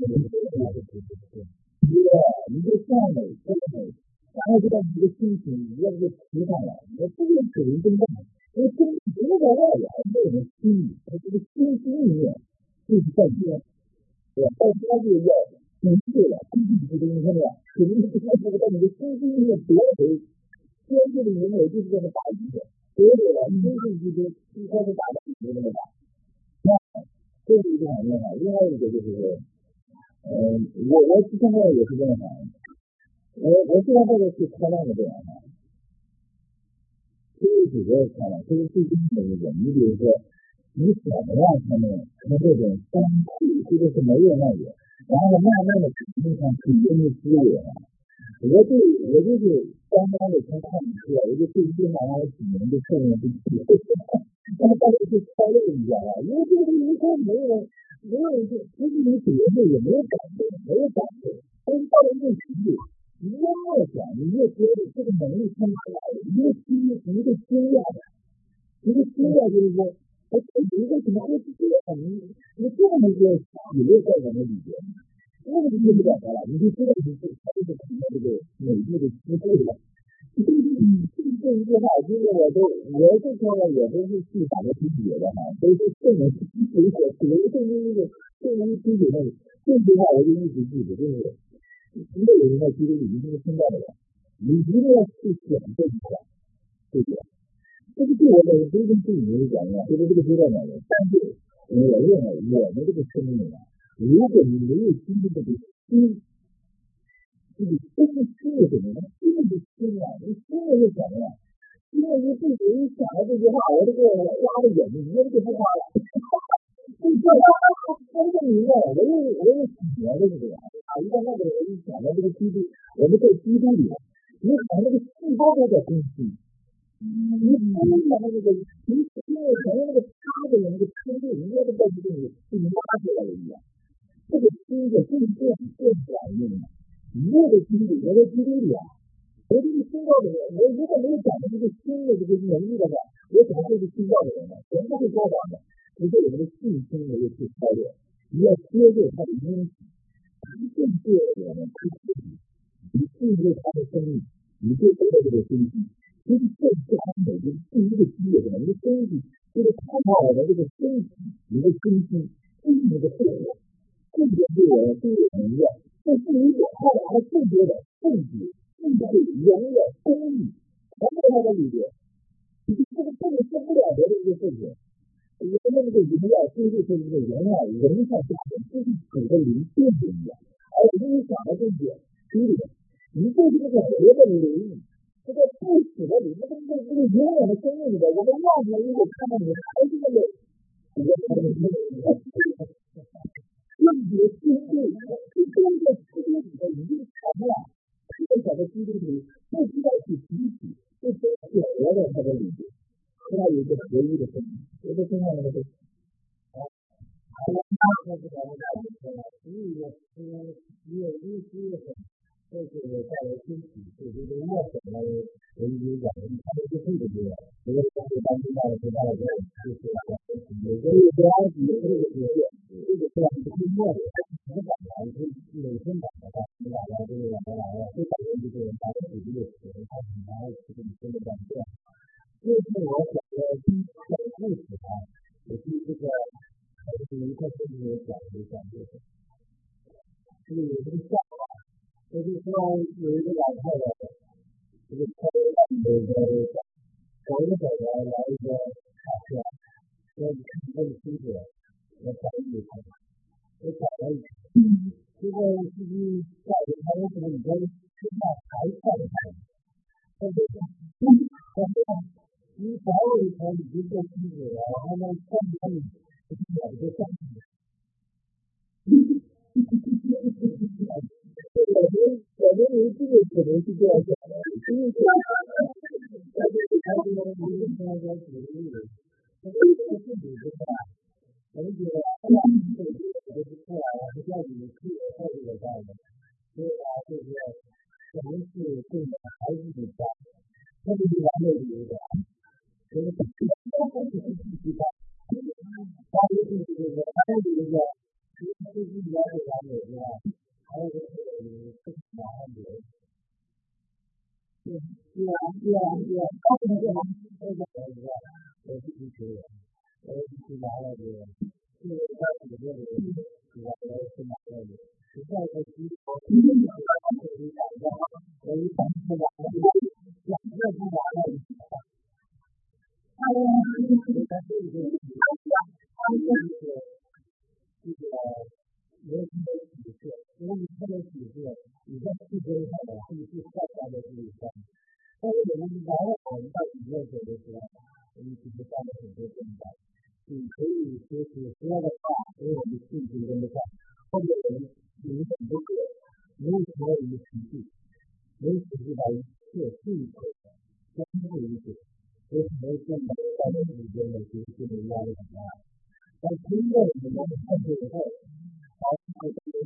[0.00, 2.10] 美的时候就不是对，
[2.48, 3.92] 你就赞美赞美，
[4.32, 8.02] 然后就把你的心情要不就提上来，你不用给人真赞。
[8.54, 9.90] 因为真实在外来，
[10.22, 12.30] 我们心里，他这个心心里面
[12.86, 13.58] 就是在天，
[14.30, 14.46] 对吧？
[14.62, 15.34] 在天就要
[15.82, 17.58] 明确了，心里这个东西，看到吧？
[17.74, 20.06] 肯定是在这个在你的心心里面夺回，
[20.86, 22.62] 天这里面我就是这么打一个，
[22.94, 24.22] 夺回了，心心之间
[24.54, 25.90] 一开始打的就那么打。
[26.62, 26.70] 那
[27.44, 29.34] 这是一个方面啊，另外一个就是说，
[30.30, 30.30] 呃，
[30.94, 32.22] 我我现在也是这么想，
[33.42, 35.43] 我我现在这个是开量的这样的。
[37.44, 40.08] 这个主要看了，这个最基本的一个，你比如说，
[40.72, 44.72] 你怎么样才能从这种三库，这个是没有那个，
[45.04, 47.60] 然后慢慢的实际上去建立资源。
[48.48, 48.72] 我就
[49.08, 49.44] 我就是
[49.92, 50.68] 刚刚的从看
[51.04, 53.60] 出来，我就最起码有几年就确认不去，
[54.60, 57.68] 那么大家去操练一下啊，因为这个东西它没有
[58.08, 61.28] 没有就其实你学会也没有感觉，没有感觉，
[61.64, 62.72] 但是到了一定程度。
[63.20, 63.38] 你越
[63.94, 66.18] 讲，你越觉得这个能力从哪来的？
[66.28, 67.98] 一个经一个惊讶的，
[68.82, 69.86] 一个惊讶就是说，
[70.28, 70.36] 哎，
[70.74, 71.96] 你为什么会是这样？
[71.96, 72.20] 你
[72.58, 74.76] 你这么一个体会在我们里边，
[75.46, 78.26] 那个就不了了，你就知道你是他就是什么这个
[78.60, 79.78] 美丽的机会了。
[80.34, 80.50] 这这
[81.54, 82.60] 一句话，其实我都
[82.92, 88.10] 我这方面也都是细想的、理解的哈，都是这么一一个有一个一个
[88.42, 89.16] 这么一理解的，
[89.64, 91.40] 这句话我就一直记着，就是。
[91.94, 93.94] 没有人在基督里面是听到的，
[94.38, 96.18] 你一定要去选这一块，
[96.90, 97.16] 对不对？
[97.94, 101.38] 这个对我来说，对对你来讲啊，就是这个阶段来讲，但是
[101.68, 103.62] 我认为我们这个生命啊，
[103.98, 105.52] 如果你没有经历这个
[105.86, 106.20] 心，
[107.54, 109.00] 这个真的心是什么呢？
[109.20, 111.26] 心是心啊，你心里是什么呀？
[111.94, 115.94] 因为你自己一想到这句话，我这个挖的眼睛捏的就不花了。
[115.94, 116.04] 这个
[117.04, 120.48] 真的明白，我又我又体验了这个。
[120.48, 122.64] 一旦那个人一讲到这个基督，
[122.96, 123.92] 我们在基督里，
[124.40, 126.32] 你把那个细胞都在更新，
[127.44, 129.36] 你不能把那个你因为前面
[129.84, 130.16] 那个差
[130.48, 133.60] 的人那个程度，人家都在这里被拉出来了一样，
[134.30, 136.64] 这个心就更变更软硬了。
[137.12, 138.80] 一路的经历，我在基督里啊，
[139.50, 142.94] 我这个听到的人，我如果没有讲的这个新的这个能力的话，
[143.34, 144.54] 我怎么会是听到的人呢？
[144.70, 145.58] 全部会教导的，
[145.96, 147.94] 你对我们的信心没有去操练，
[148.30, 149.70] 你要接受他的因子，
[150.58, 151.78] 一定对我们去
[152.92, 154.22] 你进入他的生命，
[154.58, 155.86] 你就得到这个信心。
[156.24, 159.22] 就是这是他每个第一个机会的一个东西，
[159.54, 161.08] 就是看到我的这个身体，
[161.48, 162.30] 你的身心，
[162.64, 163.54] 你的生活，
[164.10, 165.62] 这个对我对我们要。
[166.04, 170.50] 这是一种后来更多的圣洁、更多的仁爱、公义，
[170.90, 171.86] 全在他的里边。
[172.66, 174.74] 你这个根本受不了的一个事情。
[175.38, 180.38] 我们那个荣耀，就是说一个人啊、人上加人，就是主的灵变不一样。
[180.38, 181.98] 而且你想的这些，
[182.30, 182.54] 兄弟，
[183.12, 184.80] 你就是这个活的灵，
[185.26, 186.62] 这个不死的灵，这个这
[186.94, 190.16] 个永远的生命里边，我们万年如果看到你还是这个，
[190.94, 191.66] 我们特别欣
[194.70, 194.78] 慰。
[195.54, 197.46] 跟着基督里的一个材料，
[198.26, 202.54] 小小的基督里不知道是集体，不知道是活在他的里面，
[203.24, 204.60] 和他有一个合一的生命。
[204.82, 205.60] 我的身上那个，
[206.52, 207.58] 好，好了，
[208.06, 209.24] 那就讲到这里了。
[209.42, 211.94] 十一月十一月一十月份。
[212.54, 213.10] 这是在
[213.42, 215.02] 身体，就是这个热水呢，
[215.58, 216.06] 有一点点，
[216.38, 217.34] 它这个这个这个，
[217.66, 219.26] 这个相对当中到了多大的
[219.66, 219.90] 就是
[220.62, 222.30] 有个有个安吉这个这个
[222.70, 225.18] 这个这个热水，它怎么长的？
[225.18, 226.30] 是每天长的，
[226.62, 226.78] 是吧？
[226.86, 229.42] 然后这个来啊，这反正就是它的体积的
[232.84, 233.88] 我讲的第一个
[234.36, 234.88] 故事啊，
[235.46, 239.00] 也是这个就是一块跟你讲的讲的，是，
[240.44, 241.32] 这个有这个笑话。
[242.14, 242.52] 就是说，
[243.00, 244.06] 有一个老太太，
[244.88, 245.26] 这个开
[245.82, 246.14] 那个
[247.26, 248.54] 走着走着来一个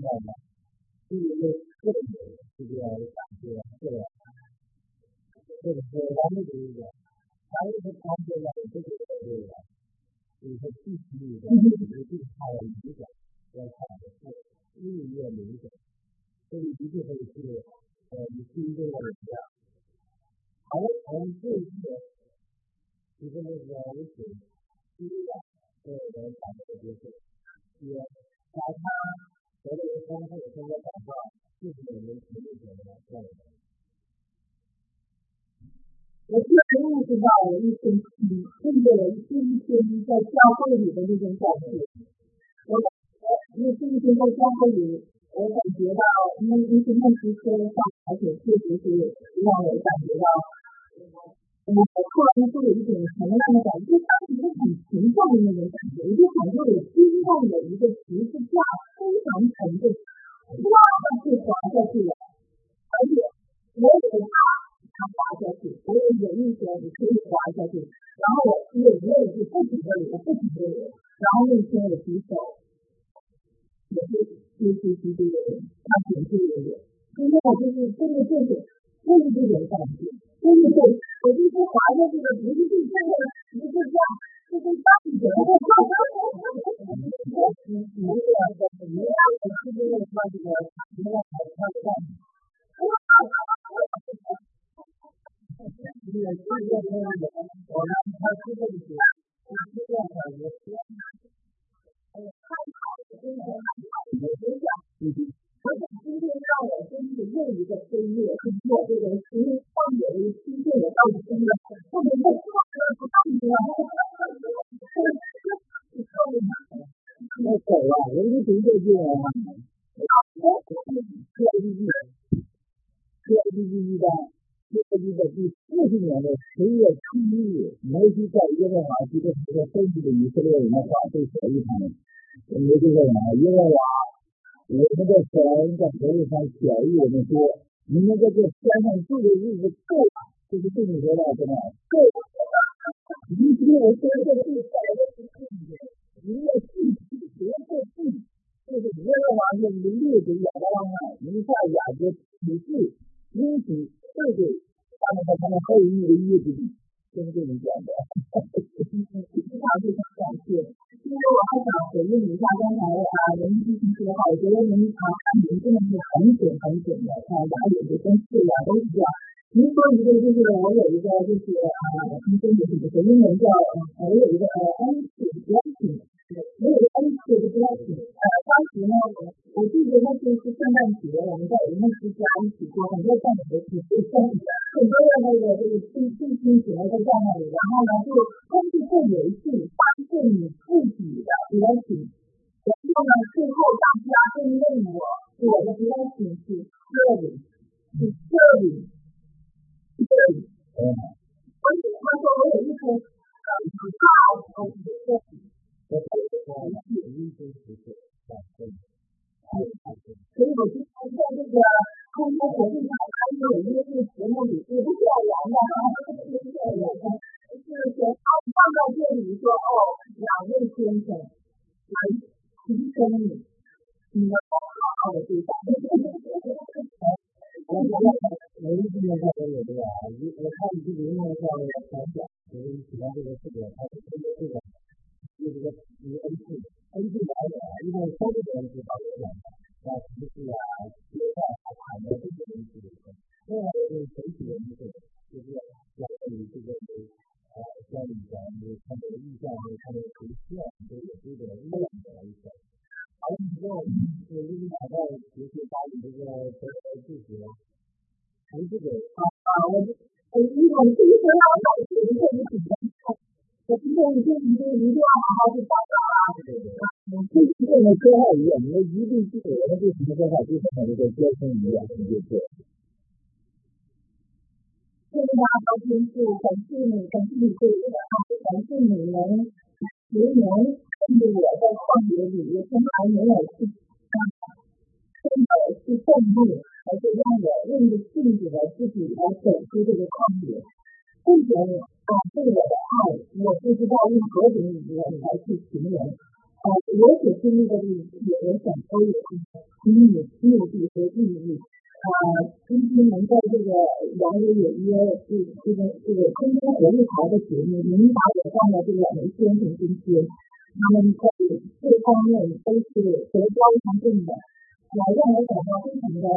[0.09, 0.33] 我知道了。
[1.09, 2.01] 这个是这个
[2.57, 2.81] 这个
[3.13, 3.97] 感觉，这个
[5.61, 6.81] 这个是完美的一个，
[7.49, 9.53] 还有一个感觉呢，这个这个，
[10.41, 13.05] 就是地区里的一个它的影响，
[13.53, 14.33] 要看的是
[14.81, 15.69] 日月明显，
[16.49, 17.65] 所以一定会是
[18.11, 19.33] 呃你心中的能量。
[20.69, 21.85] 而从这一个
[23.21, 24.25] 一个那个为主，
[24.97, 25.29] 第一个
[25.85, 27.13] 对我们感觉就是
[27.81, 27.97] 也。
[28.51, 28.83] 把它
[29.69, 31.13] 得到一个丰富的生活保障，
[31.61, 32.73] 就是我们全部的
[33.05, 33.29] 责任。
[36.29, 39.77] 我确实认识到了一些嗯，这个第一天
[40.09, 41.85] 在教会里的那种感觉。
[42.69, 46.01] 我我因为第一天在教会里，我感觉到，
[46.41, 47.77] 因为一些牧师说的话，
[48.09, 48.89] 而且确实是
[49.45, 50.25] 让我感觉到。
[51.69, 53.93] 我突然就有一种什么样的感觉？
[53.93, 58.57] 就像一个很沉重的那种感觉，就感觉我心上有一个十字架
[58.97, 59.93] 非常沉重，
[60.49, 62.11] 唰的就滑下去了。
[62.89, 63.21] 而且
[63.77, 64.33] 我也怕
[64.97, 67.85] 它滑下去，我也忍一下，你可以滑下去。
[67.85, 70.89] 然后我眼泪就不停的流，不停的流。
[70.89, 72.33] 然后那天我举手，
[73.93, 74.25] 也是
[74.57, 76.81] 接触基督的人，他挺自由的，
[77.13, 78.57] 他今天我就是真的就是
[79.05, 80.09] 就是这种感觉，
[80.39, 80.79] 就是这
[81.23, 83.13] 我就是怀着这个不是这真的
[83.51, 84.01] 不是这样，
[84.49, 90.47] 就是当着我哈哈哈哈哈哈，你你这样的你这样的是不是说这个
[90.95, 91.91] 你要考他的干？
[92.79, 94.39] 哈哈哈哈哈哈！
[95.59, 97.27] 这个这个这样的，
[97.69, 100.71] 我让他吃这个酒，他吃这样的也行。
[102.15, 102.47] 哎，他
[102.79, 102.81] 好，
[103.21, 103.69] 真的好，
[104.07, 104.67] 我觉得，
[105.03, 105.11] 我
[106.03, 109.37] 今天让我真是又一个飞跃，是做这个十
[109.75, 111.19] 方有一新进的道理，
[111.91, 112.33] 或者是做
[112.73, 113.45] 这个不当的，
[117.45, 119.03] 那走了，人家读这句啊，
[120.39, 120.41] 科
[121.61, 121.81] 技技，
[123.23, 124.09] 科技技一般。
[124.69, 131.93] 科技在第四十年的十月初一日，摩西在耶和华基督和分析的以色列人的话对所一他们，
[132.49, 133.77] 摩西说啊，耶和华，
[134.69, 135.41] 我们的神
[135.81, 137.41] 在河里上小谕我们说，
[137.89, 141.57] 你们在这山上住的日子够了，就是对你说的什么
[141.89, 142.13] 够了。
[143.33, 145.41] 你听我说这个是改的是对
[145.73, 145.73] 的，
[146.21, 148.21] 你要记住，别做自己，
[148.69, 152.93] 就是耶和华是你列祖亚伯拉罕、以撒、雅各起誓，
[153.33, 154.53] 因此对对。
[155.01, 156.77] 他们在他们后裔的日子里，
[157.17, 157.89] 跟这里讲的，
[158.37, 160.77] 非常非常感谢。
[161.09, 169.09] 因为我还想回应一下刚才啊林医生说的话，我觉得您啊看您真的是很准很准的啊，牙也是跟治疗都是这样。
[169.57, 171.73] 您说一个就是我有一个就是啊，
[172.29, 173.49] 您说的是这个英文叫
[173.97, 175.97] 呃，我有一个呃安息安息，
[176.61, 177.97] 我有一个安息的安息。
[177.97, 178.93] 呃，当时呢，
[179.57, 183.97] 我记得那次是圣诞节，我们在我们之家一起过，很多上的是是。
[184.69, 188.13] 很多的那个这个亲亲亲戚呢都在那里，然后呢就
[188.53, 189.78] 根据这有一句发现
[190.19, 190.67] 是你自
[190.99, 192.11] 己的 blessing，
[192.67, 194.99] 然后呢最后大家会问我
[195.47, 197.39] 我的 blessing 是这里
[197.95, 198.83] 是 serving，serving。
[200.75, 202.99] 而且他说我有一颗很
[203.79, 205.47] 大的一个 blessing，
[205.87, 207.95] 我我我是有一颗是是
[208.27, 208.75] 感恩，
[209.47, 211.55] 所以我就在这个。
[212.19, 215.71] 通过国际上还有一个节目里我不是要玩的哈，
[216.03, 217.07] 不是要玩的，
[217.79, 219.71] 是说他放到这里说哦，
[220.19, 221.99] 两位先生来
[222.67, 223.39] 提升你，
[224.19, 224.59] 你要好
[224.99, 225.51] 好的对待。
[227.69, 227.95] 我我
[228.59, 229.83] 我一直在这里对吧？
[230.03, 234.59] 我我看你这里面在讲讲，我喜欢这个这个，他是这个这个，
[235.39, 237.55] 这个这个 N P N P 来的，
[237.87, 239.31] 因为三个人是导演的。
[239.89, 240.59] 啊，就是啊，
[241.15, 242.83] 接待啊，谈的这些东西，
[243.47, 244.85] 另外就是整体的一个，
[245.31, 245.55] 就是
[245.97, 246.75] 关于这个，
[248.69, 252.53] 你讲的他的意向和他的图片都有这个力量的一个。
[253.17, 253.89] 好，以后我
[254.29, 256.21] 给你打到就是把你这个
[256.53, 257.41] 这个字节，
[258.53, 262.71] 从这个啊啊，我我一会儿第一回来我到这里，我紧张，
[263.67, 266.21] 我今天一定一定一定要好好去报道啊。
[266.45, 271.81] 这是跟说话一样，你们一定记得我们对什么说话，就像那个交通一样，
[275.19, 275.27] 就是。
[275.29, 279.51] 现在聊天是感谢你，感谢你对我的爱，感谢你们
[280.07, 284.15] 十年跟着我在旷野里，从来没有去干
[285.19, 285.51] 真的
[285.83, 290.15] 是动力，而是让我认着镜子的自己来走出这个旷
[290.47, 290.63] 野。
[291.27, 295.99] 这种啊对我的爱，我不知道用何种语言来去形容。
[295.99, 299.11] 啊，我所经历的历史，我想都有
[299.83, 301.59] 意义、目的和意义。
[301.59, 302.15] 啊，
[302.69, 303.73] 今天能在这个
[304.21, 304.93] 杨伟有约
[305.25, 305.33] 这
[305.65, 310.21] 这个这个空中活力台的节目，您把我放到这个梅先生中间，
[310.77, 316.29] 他们在这方面都是德高望重的，啊，让我感到非常的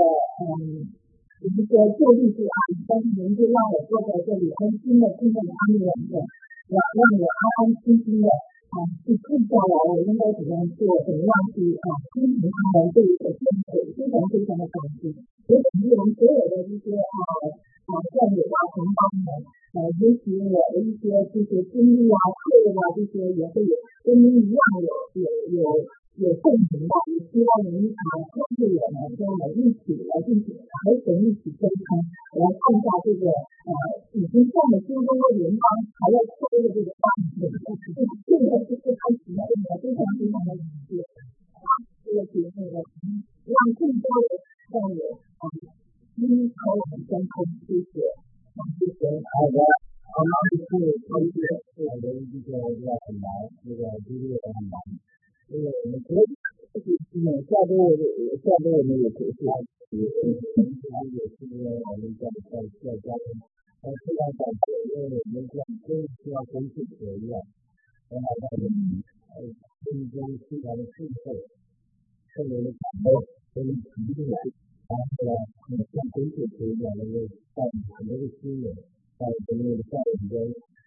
[0.47, 0.87] 嗯。
[1.43, 2.55] 比如说坐立不安，
[2.87, 6.15] 但是您就让我坐在这里，安心的听着他们两个，
[6.71, 8.31] 让让我安安心心的
[8.71, 15.11] 啊去住下来，我应该怎样做，怎么样去啊听从他们对我建议，非常非常的感激，
[15.47, 17.21] 也感谢我们所有的一些啊
[17.87, 19.27] 啊战友啊同胞们，
[19.73, 23.73] 呃，也许我的一些这些经历啊、课啊这些，也会有
[24.03, 24.89] 跟您一样有
[25.21, 25.25] 有
[25.57, 25.61] 有。
[26.19, 28.03] 有共同的，也希望您啊
[28.35, 30.53] 跟着我们，跟我们一起来进行
[30.83, 31.87] 和神一起沟通，
[32.35, 33.71] 来创造这个呃
[34.19, 35.63] 已经上了新中国联邦
[35.95, 37.47] 还要推的这个方式。
[38.27, 41.63] 现在是最开始的，我非常非常的感谢啊
[42.03, 42.75] 这个节目的，
[43.47, 44.29] 让更多的
[44.67, 45.01] 战友
[46.57, 46.71] เขา
[47.07, 48.15] เป็นคนที่เกิด
[48.55, 49.75] คนที่เป็นอาวุธ
[50.09, 52.87] เขาไม่ใช่คนที่เกิดในที่เกิดใน
[53.21, 54.87] หลายที่เกิดที่เรียกว่าหลาย
[55.47, 55.69] เออ
[56.07, 56.23] คือ
[57.23, 57.81] เนี่ยชาดู
[58.43, 59.49] ชาดูนี่คือที่
[59.89, 63.15] ที่ที่ที่เรียกว่าเป็นการการการกา
[63.91, 65.99] รที่เราต้องเรียนรู้ในการที่
[66.31, 67.43] เราต้องศึกษาเนี่ย
[68.11, 71.35] นะครับเป็นการที่เราต้องศึกษา
[72.31, 72.95] เช่นเดียวกัน
[73.51, 73.67] เป็น
[74.07, 75.31] ที่ 然后呢，
[75.71, 77.15] 你像跟自己一样能够
[77.55, 77.63] 带
[77.95, 78.67] 很多的资源，
[79.15, 80.35] 在我们在我们的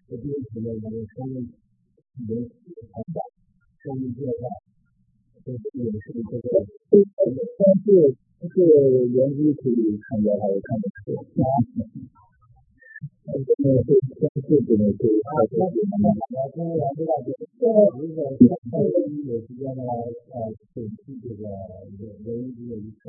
[0.09, 1.49] 这边什么能够生命
[2.29, 3.17] 能成长，
[3.81, 4.45] 生命变化，
[5.41, 6.47] 这是也是这个，
[7.57, 8.15] 但是。
[8.45, 8.61] 这个
[9.09, 11.17] 原理可以看到，还有看得出，
[13.25, 13.89] 那这个是
[14.21, 15.65] 相对的，可以靠近的。
[16.29, 17.41] 那当然知道，就是
[17.97, 18.29] 如果
[18.69, 19.89] 在有时间的话，
[20.29, 21.41] 呃，审视这个
[21.97, 23.09] 原因只有一个。